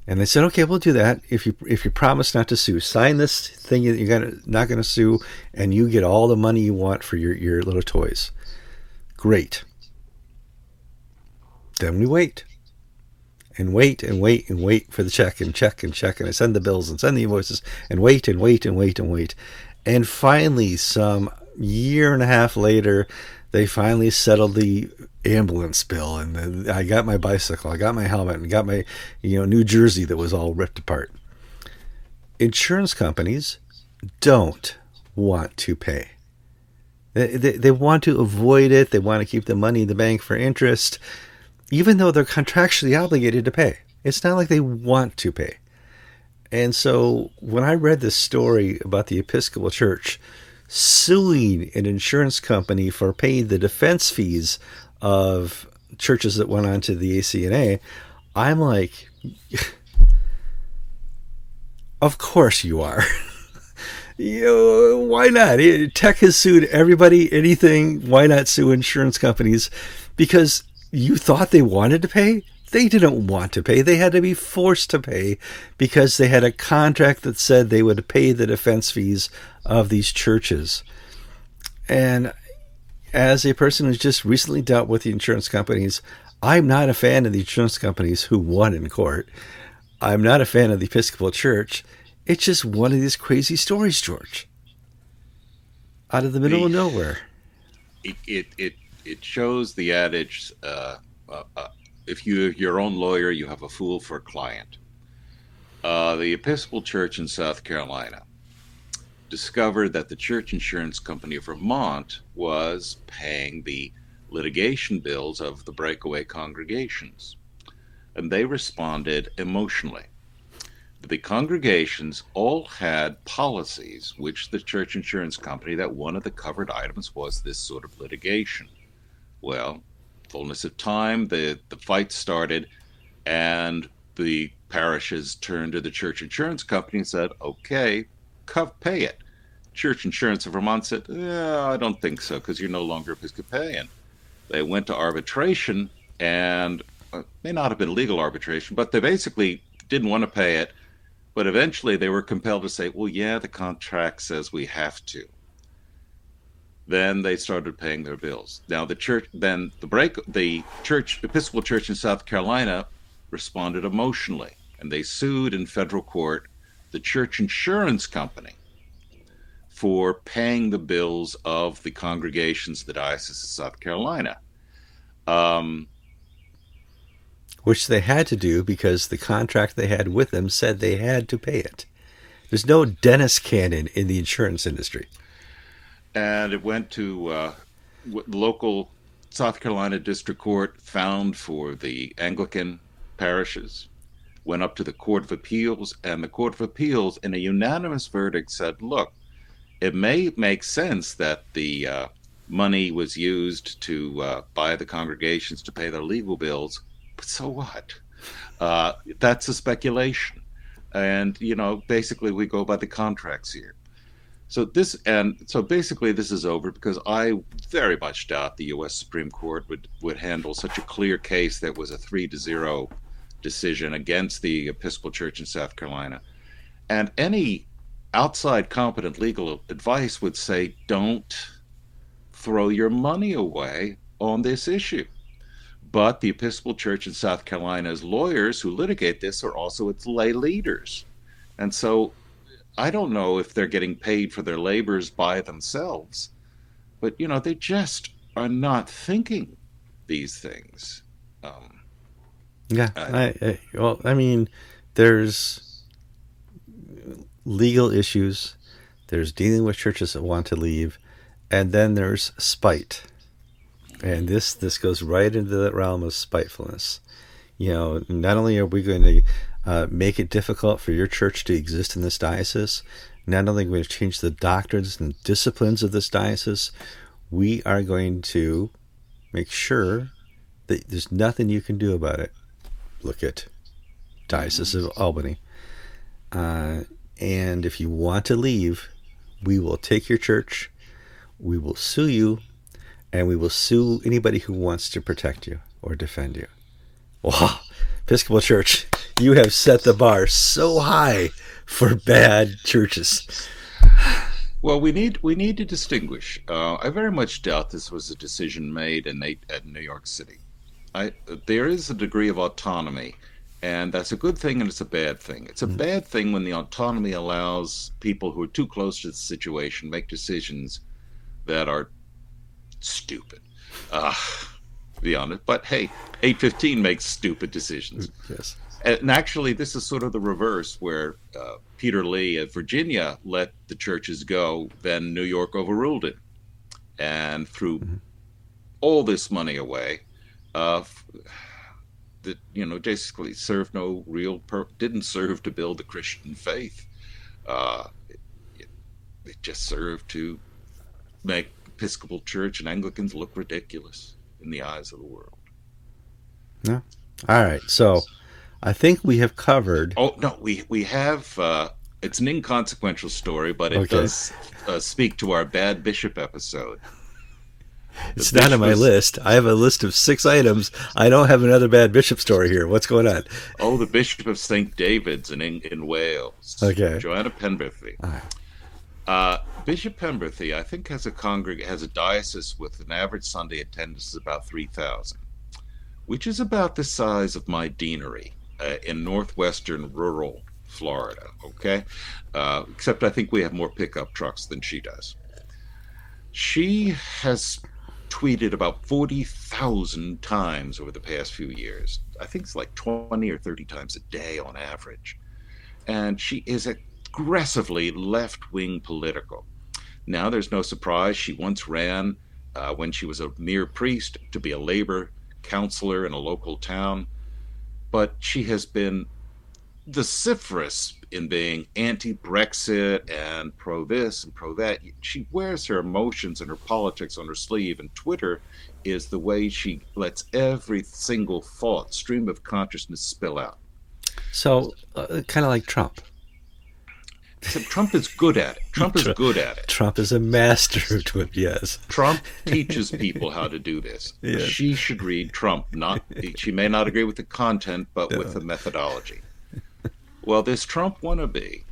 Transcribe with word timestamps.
And 0.07 0.19
they 0.19 0.25
said, 0.25 0.43
okay, 0.45 0.63
we'll 0.63 0.79
do 0.79 0.93
that 0.93 1.21
if 1.29 1.45
you 1.45 1.55
if 1.67 1.83
you 1.83 1.91
promise 1.91 2.35
not 2.35 2.47
to 2.49 2.57
sue. 2.57 2.79
Sign 2.79 3.17
this 3.17 3.47
thing 3.47 3.83
that 3.85 3.97
you're 3.97 4.07
gonna 4.07 4.35
not 4.45 4.67
gonna 4.67 4.83
sue, 4.83 5.19
and 5.53 5.73
you 5.73 5.89
get 5.89 6.03
all 6.03 6.27
the 6.27 6.35
money 6.35 6.61
you 6.61 6.73
want 6.73 7.03
for 7.03 7.17
your 7.17 7.33
your 7.33 7.63
little 7.63 7.81
toys. 7.81 8.31
Great. 9.17 9.63
Then 11.79 11.99
we 11.99 12.05
wait, 12.05 12.45
and 13.57 13.73
wait 13.73 14.03
and 14.03 14.21
wait 14.21 14.49
and 14.49 14.61
wait 14.61 14.93
for 14.93 15.03
the 15.03 15.09
check 15.09 15.41
and 15.41 15.55
check 15.55 15.81
and 15.81 15.93
check, 15.93 16.19
and 16.19 16.29
I 16.29 16.31
send 16.31 16.55
the 16.55 16.61
bills 16.61 16.89
and 16.89 16.99
send 16.99 17.17
the 17.17 17.23
invoices 17.23 17.61
and 17.89 17.99
wait 17.99 18.27
and 18.27 18.39
wait 18.39 18.65
and 18.65 18.77
wait 18.77 18.99
and 18.99 19.11
wait, 19.11 19.33
and 19.85 20.07
finally, 20.07 20.77
some 20.77 21.31
year 21.57 22.13
and 22.13 22.21
a 22.21 22.27
half 22.27 22.55
later, 22.55 23.07
they 23.51 23.65
finally 23.65 24.09
settled 24.09 24.55
the 24.55 24.89
ambulance 25.25 25.83
bill 25.83 26.17
and 26.17 26.69
I 26.69 26.83
got 26.83 27.05
my 27.05 27.17
bicycle, 27.17 27.71
I 27.71 27.77
got 27.77 27.95
my 27.95 28.03
helmet 28.03 28.37
and 28.37 28.49
got 28.49 28.65
my 28.65 28.83
you 29.21 29.39
know 29.39 29.45
new 29.45 29.63
jersey 29.63 30.05
that 30.05 30.17
was 30.17 30.33
all 30.33 30.53
ripped 30.53 30.79
apart. 30.79 31.11
Insurance 32.39 32.93
companies 32.93 33.59
don't 34.19 34.77
want 35.15 35.55
to 35.57 35.75
pay. 35.75 36.09
They, 37.13 37.37
they, 37.37 37.51
they 37.53 37.71
want 37.71 38.03
to 38.03 38.19
avoid 38.19 38.71
it. 38.71 38.91
They 38.91 38.99
want 38.99 39.21
to 39.21 39.25
keep 39.25 39.45
the 39.45 39.55
money 39.55 39.83
in 39.83 39.87
the 39.87 39.95
bank 39.95 40.21
for 40.21 40.35
interest, 40.35 40.99
even 41.71 41.97
though 41.97 42.11
they're 42.11 42.25
contractually 42.25 43.01
obligated 43.01 43.45
to 43.45 43.51
pay. 43.51 43.79
It's 44.03 44.23
not 44.23 44.35
like 44.35 44.49
they 44.49 44.59
want 44.59 45.15
to 45.17 45.31
pay. 45.31 45.55
And 46.51 46.75
so 46.75 47.31
when 47.37 47.63
I 47.63 47.73
read 47.73 48.01
this 48.01 48.15
story 48.15 48.79
about 48.83 49.07
the 49.07 49.17
Episcopal 49.17 49.69
Church 49.71 50.19
suing 50.67 51.71
an 51.75 51.85
insurance 51.85 52.39
company 52.39 52.89
for 52.89 53.13
paying 53.13 53.47
the 53.47 53.59
defense 53.59 54.09
fees 54.09 54.59
of 55.01 55.67
churches 55.97 56.35
that 56.35 56.49
went 56.49 56.65
on 56.65 56.81
to 56.81 56.95
the 56.95 57.19
ACNA, 57.19 57.79
I'm 58.35 58.59
like, 58.59 59.09
of 62.01 62.17
course 62.17 62.63
you 62.63 62.81
are. 62.81 63.03
you 64.17 65.05
why 65.09 65.27
not? 65.27 65.59
Tech 65.93 66.17
has 66.17 66.35
sued 66.35 66.65
everybody, 66.65 67.31
anything. 67.31 68.07
Why 68.07 68.27
not 68.27 68.47
sue 68.47 68.71
insurance 68.71 69.17
companies? 69.17 69.69
Because 70.15 70.63
you 70.91 71.17
thought 71.17 71.51
they 71.51 71.61
wanted 71.61 72.01
to 72.01 72.07
pay? 72.07 72.43
They 72.71 72.89
didn't 72.89 73.27
want 73.27 73.53
to 73.53 73.63
pay. 73.63 73.81
They 73.81 73.97
had 73.97 74.11
to 74.13 74.21
be 74.21 74.33
forced 74.33 74.89
to 74.89 74.99
pay 74.99 75.37
because 75.77 76.17
they 76.17 76.27
had 76.27 76.43
a 76.43 76.51
contract 76.51 77.21
that 77.21 77.39
said 77.39 77.69
they 77.69 77.83
would 77.83 78.07
pay 78.07 78.31
the 78.31 78.47
defense 78.47 78.91
fees 78.91 79.29
of 79.63 79.89
these 79.89 80.11
churches. 80.11 80.83
And 81.87 82.33
as 83.15 83.45
a 83.45 83.53
person 83.53 83.85
who's 83.85 83.97
just 83.97 84.25
recently 84.25 84.61
dealt 84.61 84.89
with 84.89 85.03
the 85.03 85.11
insurance 85.11 85.47
companies, 85.47 86.01
I'm 86.43 86.67
not 86.67 86.89
a 86.89 86.93
fan 86.93 87.25
of 87.25 87.31
the 87.31 87.39
insurance 87.39 87.77
companies 87.77 88.23
who 88.23 88.37
won 88.37 88.73
in 88.73 88.89
court. 88.89 89.29
I'm 90.01 90.21
not 90.21 90.41
a 90.41 90.45
fan 90.45 90.69
of 90.69 90.81
the 90.81 90.85
Episcopal 90.87 91.31
Church. 91.31 91.85
It's 92.25 92.43
just 92.43 92.65
one 92.65 92.91
of 92.91 92.99
these 92.99 93.15
crazy 93.15 93.55
stories, 93.55 94.01
George. 94.01 94.49
Out 96.11 96.25
of 96.25 96.33
the 96.33 96.41
middle 96.41 96.59
the, 96.59 96.65
of 96.65 96.71
nowhere. 96.73 97.19
It, 98.03 98.17
it, 98.27 98.47
it, 98.57 98.73
it 99.05 99.23
shows 99.23 99.73
the 99.73 99.93
adage 99.93 100.51
uh, 100.61 100.97
uh, 101.29 101.43
uh, 101.55 101.67
if 102.07 102.27
you're 102.27 102.51
your 102.51 102.81
own 102.81 102.95
lawyer, 102.95 103.31
you 103.31 103.47
have 103.47 103.63
a 103.63 103.69
fool 103.69 104.01
for 104.01 104.17
a 104.17 104.21
client. 104.21 104.77
Uh, 105.85 106.17
the 106.17 106.33
Episcopal 106.33 106.81
Church 106.81 107.17
in 107.17 107.29
South 107.29 107.63
Carolina 107.63 108.23
discovered 109.35 109.91
that 109.91 110.07
the 110.07 110.15
Church 110.15 110.53
Insurance 110.53 110.97
Company 110.97 111.35
of 111.35 111.43
Vermont 111.43 112.21
was 112.35 112.99
paying 113.05 113.61
the 113.63 113.91
litigation 114.29 115.01
bills 115.01 115.41
of 115.41 115.65
the 115.65 115.73
breakaway 115.73 116.23
congregations. 116.23 117.35
And 118.15 118.31
they 118.31 118.45
responded 118.45 119.27
emotionally. 119.37 120.05
The 121.01 121.17
congregations 121.17 122.23
all 122.33 122.63
had 122.67 123.25
policies, 123.25 124.13
which 124.15 124.51
the 124.51 124.59
church 124.59 124.95
insurance 124.95 125.35
company, 125.35 125.75
that 125.75 125.93
one 125.93 126.15
of 126.15 126.23
the 126.23 126.31
covered 126.31 126.71
items 126.71 127.13
was 127.13 127.41
this 127.41 127.57
sort 127.57 127.83
of 127.83 127.99
litigation. 127.99 128.69
Well, 129.41 129.83
fullness 130.29 130.63
of 130.63 130.77
time, 130.77 131.27
the, 131.27 131.59
the 131.67 131.75
fight 131.75 132.13
started, 132.13 132.69
and 133.25 133.89
the 134.15 134.53
parishes 134.69 135.35
turned 135.35 135.73
to 135.73 135.81
the 135.81 135.91
church 135.91 136.21
insurance 136.21 136.63
company 136.63 136.99
and 136.99 137.07
said, 137.07 137.31
okay, 137.41 138.05
pay 138.79 139.01
it. 139.01 139.19
Church 139.75 140.05
Insurance 140.05 140.45
of 140.45 140.53
Vermont 140.53 140.85
said, 140.85 141.03
yeah, 141.07 141.65
I 141.65 141.77
don't 141.77 141.99
think 142.01 142.21
so 142.21 142.39
because 142.39 142.59
you're 142.59 142.69
no 142.69 142.83
longer 142.83 143.11
Episcopalian. 143.11 143.87
They 144.49 144.61
went 144.61 144.87
to 144.87 144.95
arbitration 144.95 145.89
and 146.19 146.81
uh, 147.13 147.23
may 147.43 147.51
not 147.51 147.71
have 147.71 147.77
been 147.77 147.93
legal 147.93 148.19
arbitration, 148.19 148.75
but 148.75 148.91
they 148.91 148.99
basically 148.99 149.61
didn't 149.89 150.09
want 150.09 150.21
to 150.21 150.27
pay 150.27 150.57
it. 150.57 150.71
But 151.33 151.47
eventually 151.47 151.97
they 151.97 152.09
were 152.09 152.21
compelled 152.21 152.63
to 152.63 152.69
say, 152.69 152.89
well, 152.89 153.09
yeah, 153.09 153.39
the 153.39 153.47
contract 153.47 154.21
says 154.21 154.53
we 154.53 154.65
have 154.67 155.05
to. 155.07 155.27
Then 156.87 157.21
they 157.21 157.35
started 157.35 157.77
paying 157.77 158.03
their 158.03 158.15
bills. 158.15 158.61
Now 158.69 158.85
the 158.85 158.95
church, 158.95 159.27
then 159.33 159.71
the 159.81 159.87
break, 159.87 160.17
the 160.27 160.63
church, 160.83 161.19
Episcopal 161.23 161.61
Church 161.61 161.89
in 161.89 161.95
South 161.95 162.25
Carolina 162.25 162.85
responded 163.31 163.83
emotionally 163.83 164.55
and 164.79 164.91
they 164.91 165.03
sued 165.03 165.53
in 165.53 165.65
federal 165.65 166.03
court 166.03 166.47
the 166.91 166.99
church 166.99 167.39
insurance 167.39 168.05
company 168.05 168.53
for 169.75 170.13
paying 170.23 170.69
the 170.69 170.79
bills 170.79 171.35
of 171.43 171.83
the 171.83 171.91
congregations 171.91 172.79
of 172.79 172.87
the 172.87 172.93
Diocese 172.93 173.43
of 173.43 173.49
South 173.49 173.79
Carolina. 173.81 174.37
Um, 175.27 175.87
Which 177.63 177.87
they 177.87 177.99
had 177.99 178.25
to 178.27 178.37
do 178.37 178.63
because 178.63 179.09
the 179.09 179.17
contract 179.17 179.75
they 179.75 179.87
had 179.87 180.07
with 180.07 180.31
them 180.31 180.49
said 180.49 180.79
they 180.79 180.95
had 180.95 181.27
to 181.27 181.37
pay 181.37 181.59
it. 181.59 181.85
There's 182.49 182.65
no 182.65 182.85
Dennis 182.85 183.37
Canon 183.37 183.87
in 183.87 184.07
the 184.07 184.17
insurance 184.17 184.65
industry. 184.65 185.09
And 186.13 186.53
it 186.53 186.63
went 186.63 186.89
to 186.91 187.27
uh, 187.27 187.53
local 188.27 188.89
South 189.29 189.59
Carolina 189.59 189.99
District 189.99 190.39
Court, 190.39 190.79
found 190.79 191.35
for 191.35 191.75
the 191.75 192.13
Anglican 192.17 192.79
parishes, 193.17 193.89
went 194.45 194.63
up 194.63 194.77
to 194.77 194.85
the 194.85 194.93
Court 194.93 195.25
of 195.25 195.33
Appeals, 195.33 195.97
and 196.05 196.23
the 196.23 196.29
Court 196.29 196.53
of 196.53 196.61
Appeals, 196.61 197.17
in 197.23 197.33
a 197.33 197.37
unanimous 197.37 198.07
verdict, 198.07 198.51
said, 198.51 198.81
look, 198.81 199.11
it 199.85 199.93
may 199.93 200.31
make 200.35 200.63
sense 200.63 201.13
that 201.13 201.43
the 201.53 201.85
uh, 201.85 202.07
money 202.47 202.89
was 202.89 203.15
used 203.15 203.79
to 203.81 204.19
uh, 204.19 204.41
buy 204.55 204.75
the 204.75 204.85
congregations 204.85 205.61
to 205.61 205.71
pay 205.71 205.91
their 205.91 206.01
legal 206.01 206.37
bills, 206.37 206.81
but 207.15 207.25
so 207.25 207.47
what? 207.47 207.93
Uh, 208.59 208.93
that's 209.19 209.47
a 209.47 209.53
speculation. 209.53 210.41
And, 210.95 211.39
you 211.39 211.55
know, 211.55 211.83
basically 211.87 212.31
we 212.31 212.47
go 212.47 212.65
by 212.65 212.77
the 212.77 212.87
contracts 212.87 213.53
here. 213.53 213.75
So 214.47 214.65
this 214.65 214.95
and 215.05 215.43
so 215.45 215.61
basically 215.61 216.11
this 216.11 216.31
is 216.31 216.45
over 216.45 216.71
because 216.71 216.97
I 217.05 217.33
very 217.69 217.97
much 217.97 218.27
doubt 218.27 218.57
the 218.57 218.65
U.S. 218.75 218.95
Supreme 218.95 219.29
Court 219.29 219.67
would 219.69 219.87
would 220.01 220.17
handle 220.17 220.53
such 220.53 220.77
a 220.77 220.81
clear 220.81 221.17
case 221.17 221.59
that 221.59 221.77
was 221.77 221.89
a 221.91 221.97
three 221.97 222.27
to 222.27 222.37
zero 222.37 222.89
decision 223.41 223.95
against 223.95 224.43
the 224.43 224.67
Episcopal 224.67 225.09
Church 225.11 225.39
in 225.39 225.47
South 225.47 225.75
Carolina, 225.75 226.21
and 226.89 227.11
any 227.17 227.65
outside 228.15 228.69
competent 228.69 229.19
legal 229.19 229.61
advice 229.69 230.21
would 230.21 230.37
say 230.37 230.75
don't 230.87 231.49
throw 232.31 232.69
your 232.69 232.89
money 232.89 233.33
away 233.33 233.97
on 234.19 234.41
this 234.41 234.67
issue. 234.67 235.05
But 235.91 236.21
the 236.21 236.29
Episcopal 236.29 236.75
Church 236.75 237.07
in 237.07 237.13
South 237.13 237.45
Carolina's 237.45 238.03
lawyers 238.03 238.61
who 238.61 238.71
litigate 238.71 239.21
this 239.21 239.43
are 239.43 239.55
also 239.55 239.89
its 239.89 240.05
lay 240.05 240.33
leaders. 240.33 241.05
And 241.57 241.73
so 241.73 242.13
I 242.77 242.89
don't 242.89 243.13
know 243.13 243.37
if 243.39 243.53
they're 243.53 243.67
getting 243.67 243.95
paid 243.95 244.33
for 244.33 244.41
their 244.41 244.59
labors 244.59 245.09
by 245.09 245.41
themselves, 245.41 246.29
but 246.99 247.19
you 247.19 247.27
know, 247.27 247.39
they 247.39 247.55
just 247.55 248.09
are 248.35 248.49
not 248.49 248.89
thinking 248.89 249.55
these 250.07 250.37
things. 250.37 251.03
Um, 251.43 251.81
yeah, 252.69 252.89
I, 252.95 253.33
I, 253.41 253.59
well, 253.73 254.01
I 254.03 254.13
mean, 254.13 254.49
there's 254.95 255.64
legal 257.45 257.91
issues, 257.91 258.55
there's 259.07 259.31
dealing 259.31 259.63
with 259.63 259.77
churches 259.77 260.13
that 260.13 260.23
want 260.23 260.47
to 260.47 260.55
leave, 260.55 260.97
and 261.49 261.71
then 261.71 261.93
there's 261.93 262.31
spite, 262.37 263.03
and 264.03 264.27
this 264.27 264.53
this 264.53 264.77
goes 264.77 265.01
right 265.01 265.35
into 265.35 265.55
the 265.55 265.71
realm 265.71 266.03
of 266.03 266.13
spitefulness. 266.13 266.99
You 267.57 267.71
know, 267.71 268.03
not 268.09 268.35
only 268.35 268.57
are 268.57 268.65
we 268.65 268.81
going 268.81 269.03
to 269.03 269.21
uh, 269.65 269.87
make 269.89 270.19
it 270.19 270.29
difficult 270.29 270.79
for 270.79 270.91
your 270.91 271.07
church 271.07 271.43
to 271.45 271.53
exist 271.53 271.95
in 271.95 272.01
this 272.01 272.17
diocese. 272.17 272.83
Not 273.25 273.49
only 273.49 273.63
are 273.63 273.67
we 273.67 273.73
going 273.73 273.83
to 273.83 273.89
change 273.89 274.19
the 274.19 274.29
doctrines 274.29 274.99
and 274.99 275.21
disciplines 275.23 275.81
of 275.81 275.91
this 275.91 276.09
diocese, 276.09 276.71
we 277.31 277.63
are 277.63 277.81
going 277.81 278.21
to 278.21 278.69
make 279.33 279.49
sure 279.49 280.09
that 280.67 280.87
there's 280.87 281.11
nothing 281.11 281.49
you 281.49 281.61
can 281.61 281.77
do 281.77 281.93
about 281.93 282.19
it. 282.19 282.31
Look 283.01 283.23
at 283.23 283.45
Diocese 284.27 284.75
of 284.75 284.91
Albany. 284.97 285.37
Uh, 286.31 286.81
and 287.19 287.65
if 287.65 287.79
you 287.79 287.89
want 287.89 288.25
to 288.25 288.35
leave, 288.35 288.89
we 289.41 289.59
will 289.59 289.77
take 289.77 290.09
your 290.09 290.17
church, 290.17 290.71
we 291.39 291.57
will 291.57 291.75
sue 291.75 292.07
you, 292.07 292.39
and 293.11 293.27
we 293.27 293.35
will 293.35 293.49
sue 293.49 294.01
anybody 294.05 294.39
who 294.39 294.53
wants 294.53 294.89
to 294.89 295.01
protect 295.01 295.47
you 295.47 295.59
or 295.81 295.95
defend 295.95 296.35
you. 296.35 296.47
Wow, 297.21 297.59
Episcopal 298.03 298.41
Church, 298.41 298.87
you 299.19 299.33
have 299.33 299.53
set 299.53 299.83
the 299.83 299.93
bar 299.93 300.27
so 300.27 300.79
high 300.79 301.29
for 301.65 301.95
bad 301.95 302.57
churches. 302.63 303.47
Well, 304.61 304.81
we 304.81 304.91
need 304.91 305.19
we 305.21 305.35
need 305.35 305.57
to 305.57 305.65
distinguish. 305.65 306.41
Uh, 306.47 306.75
I 306.75 306.89
very 306.89 307.11
much 307.11 307.41
doubt 307.41 307.69
this 307.69 307.91
was 307.91 308.09
a 308.09 308.15
decision 308.15 308.73
made 308.73 309.05
in 309.07 309.21
at 309.23 309.65
New 309.65 309.79
York 309.79 310.07
City. 310.07 310.39
I, 310.95 311.13
there 311.45 311.67
is 311.67 311.89
a 311.89 311.93
degree 311.93 312.29
of 312.29 312.39
autonomy, 312.39 313.15
and 313.65 313.91
that's 313.91 314.11
a 314.11 314.15
good 314.15 314.37
thing 314.37 314.61
and 314.61 314.69
it's 314.69 314.81
a 314.81 314.85
bad 314.85 315.19
thing. 315.19 315.47
It's 315.49 315.63
a 315.63 315.67
mm-hmm. 315.67 315.77
bad 315.77 316.05
thing 316.05 316.31
when 316.31 316.43
the 316.43 316.53
autonomy 316.53 317.13
allows 317.13 317.91
people 317.99 318.31
who 318.31 318.43
are 318.43 318.53
too 318.59 318.67
close 318.67 319.01
to 319.01 319.07
the 319.07 319.13
situation 319.13 319.89
make 319.89 320.07
decisions 320.07 320.81
that 321.47 321.67
are 321.67 321.89
stupid. 322.79 323.39
Uh, 323.91 324.13
be 325.01 325.15
honest, 325.15 325.41
but 325.47 325.65
hey, 325.65 325.85
815 326.21 326.79
makes 326.79 327.05
stupid 327.05 327.49
decisions. 327.49 328.11
Yes. 328.29 328.55
And 328.83 329.09
actually, 329.09 329.53
this 329.53 329.75
is 329.75 329.83
sort 329.83 330.03
of 330.03 330.11
the 330.11 330.19
reverse, 330.19 330.79
where 330.79 331.15
uh, 331.35 331.55
Peter 331.77 332.05
Lee 332.05 332.37
of 332.37 332.53
Virginia 332.53 333.17
let 333.25 333.51
the 333.67 333.73
churches 333.73 334.23
go, 334.23 334.69
then 334.83 335.11
New 335.11 335.23
York 335.23 335.55
overruled 335.55 336.05
it, 336.05 336.17
and 336.99 337.49
threw 337.49 337.79
mm-hmm. 337.79 337.95
all 338.81 339.01
this 339.01 339.31
money 339.31 339.55
away. 339.55 340.01
Uh, 340.53 340.83
that 342.25 342.37
you 342.53 342.65
know 342.65 342.77
basically 342.79 343.33
served 343.33 343.73
no 343.73 344.03
real 344.05 344.39
pur- 344.39 344.67
didn't 344.77 345.03
serve 345.03 345.41
to 345.43 345.51
build 345.51 345.77
the 345.77 345.83
Christian 345.83 346.35
faith. 346.35 346.85
Uh, 347.47 347.85
it, 348.09 348.69
it 349.25 349.41
just 349.41 349.65
served 349.65 350.09
to 350.09 350.39
make 351.23 351.47
Episcopal 351.67 352.19
Church 352.21 352.59
and 352.59 352.69
Anglicans 352.69 353.15
look 353.15 353.35
ridiculous 353.35 354.15
in 354.41 354.49
the 354.49 354.61
eyes 354.61 354.91
of 354.91 354.99
the 354.99 355.05
world. 355.05 355.37
Yeah. 356.63 356.81
All 357.27 357.43
right. 357.43 357.61
So 357.67 358.01
I 358.63 358.73
think 358.73 359.03
we 359.03 359.17
have 359.19 359.35
covered. 359.35 359.93
Oh 359.97 360.15
no, 360.19 360.37
we 360.41 360.63
we 360.69 360.83
have. 360.83 361.37
Uh, 361.37 361.69
it's 362.01 362.19
an 362.19 362.27
inconsequential 362.27 363.09
story, 363.09 363.53
but 363.53 363.73
it 363.73 363.77
okay. 363.77 363.95
does 363.95 364.31
uh, 364.67 364.79
speak 364.79 365.17
to 365.17 365.31
our 365.31 365.45
bad 365.45 365.83
bishop 365.83 366.17
episode. 366.17 366.79
It's 368.15 368.33
not 368.33 368.51
on 368.51 368.59
my 368.59 368.69
was, 368.69 368.79
list. 368.79 369.19
I 369.23 369.33
have 369.33 369.45
a 369.45 369.53
list 369.53 369.83
of 369.83 369.93
six 369.93 370.25
items. 370.25 370.71
I 370.95 371.09
don't 371.09 371.27
have 371.27 371.43
another 371.43 371.67
bad 371.67 371.91
bishop 371.91 372.19
story 372.19 372.49
here. 372.49 372.67
What's 372.67 372.87
going 372.87 373.07
on? 373.07 373.23
Oh, 373.59 373.77
the 373.77 373.85
Bishop 373.85 374.27
of 374.27 374.37
St. 374.37 374.75
David's 374.75 375.31
in 375.31 375.41
in 375.41 375.87
Wales. 375.87 376.57
Okay. 376.61 376.99
Joanna 376.99 377.29
Penberthy. 377.29 377.95
Uh, 379.07 379.37
Bishop 379.65 379.99
Penberthy, 379.99 380.55
I 380.55 380.63
think, 380.63 380.87
has 380.87 381.05
a 381.05 381.11
congreg- 381.11 381.65
has 381.65 381.83
a 381.83 381.87
diocese 381.87 382.55
with 382.57 382.79
an 382.79 382.91
average 382.91 383.25
Sunday 383.25 383.59
attendance 383.59 384.15
of 384.15 384.21
about 384.21 384.47
three 384.47 384.67
thousand, 384.67 385.19
which 386.05 386.27
is 386.27 386.39
about 386.39 386.75
the 386.75 386.83
size 386.83 387.35
of 387.35 387.47
my 387.47 387.67
deanery 387.67 388.33
uh, 388.59 388.77
in 388.83 389.03
northwestern 389.03 389.91
rural 389.93 390.41
Florida. 390.65 391.27
Okay, 391.43 391.83
uh, 392.33 392.63
except 392.71 393.03
I 393.03 393.09
think 393.09 393.31
we 393.31 393.43
have 393.43 393.53
more 393.53 393.69
pickup 393.69 394.13
trucks 394.13 394.45
than 394.45 394.61
she 394.61 394.81
does. 394.81 395.15
She 396.31 396.89
has 397.21 397.59
tweeted 398.15 398.53
about 398.53 398.85
40,000 398.85 400.21
times 400.21 400.79
over 400.79 400.89
the 400.89 401.01
past 401.01 401.33
few 401.33 401.47
years. 401.47 401.99
I 402.21 402.25
think 402.25 402.45
it's 402.45 402.55
like 402.55 402.73
20 402.75 403.29
or 403.29 403.37
30 403.37 403.65
times 403.65 403.97
a 403.97 403.99
day 404.09 404.39
on 404.39 404.55
average. 404.55 405.19
And 405.87 406.19
she 406.19 406.41
is 406.45 406.65
aggressively 406.65 407.91
left 407.91 408.53
wing 408.53 408.79
political. 408.79 409.45
Now, 410.07 410.29
there's 410.29 410.49
no 410.49 410.61
surprise. 410.61 411.17
She 411.17 411.33
once 411.33 411.67
ran, 411.67 412.15
uh, 412.55 412.73
when 412.73 412.93
she 412.93 413.05
was 413.05 413.19
a 413.19 413.31
mere 413.37 413.65
priest, 413.65 414.17
to 414.31 414.39
be 414.39 414.51
a 414.51 414.59
labor 414.59 415.11
counselor 415.41 416.05
in 416.05 416.13
a 416.13 416.17
local 416.17 416.55
town 416.57 417.07
but 417.95 418.13
she 418.19 418.43
has 418.43 418.65
been 418.65 419.05
vociferous 419.87 420.93
in 421.11 421.27
being 421.27 421.67
anti-Brexit 421.75 423.09
and 423.11 423.55
pro 423.57 423.85
this 423.85 424.23
and 424.23 424.33
pro 424.33 424.53
that. 424.55 424.79
She 425.01 425.27
wears 425.31 425.65
her 425.67 425.79
emotions 425.79 426.41
and 426.41 426.49
her 426.49 426.55
politics 426.55 427.17
on 427.17 427.27
her 427.27 427.35
sleeve, 427.35 427.79
and 427.79 427.93
Twitter 427.95 428.41
is 428.83 429.07
the 429.07 429.19
way 429.19 429.49
she 429.49 429.81
lets 429.95 430.25
every 430.33 430.83
single 430.83 431.41
thought, 431.41 431.93
stream 431.93 432.29
of 432.29 432.43
consciousness, 432.43 433.01
spill 433.01 433.39
out. 433.39 433.57
So, 434.31 434.73
uh, 434.95 435.21
kind 435.27 435.45
of 435.45 435.49
like 435.49 435.65
Trump. 435.65 436.01
Trump 437.41 437.93
is 437.93 438.07
good 438.07 438.37
at 438.37 438.57
it. 438.57 438.63
Trump 438.71 438.95
is 438.95 439.07
good 439.09 439.37
at 439.37 439.57
it. 439.57 439.67
Trump 439.67 439.99
is 439.99 440.11
a 440.11 440.19
master 440.19 440.99
to 441.01 441.21
it. 441.21 441.29
Yes. 441.33 441.77
Trump 441.87 442.21
teaches 442.45 442.89
people 442.89 443.29
how 443.29 443.47
to 443.47 443.59
do 443.59 443.79
this. 443.81 444.13
Yes. 444.21 444.41
She 444.41 444.73
should 444.73 445.03
read 445.03 445.31
Trump. 445.31 445.67
Not 445.73 446.03
she 446.37 446.51
may 446.51 446.67
not 446.67 446.87
agree 446.87 447.03
with 447.03 447.17
the 447.17 447.23
content, 447.23 447.87
but 447.93 448.11
no. 448.11 448.17
with 448.17 448.33
the 448.33 448.41
methodology. 448.41 449.21
Well, 450.25 450.41
this 450.41 450.65
Trump 450.65 451.01
wannabe 451.01 451.65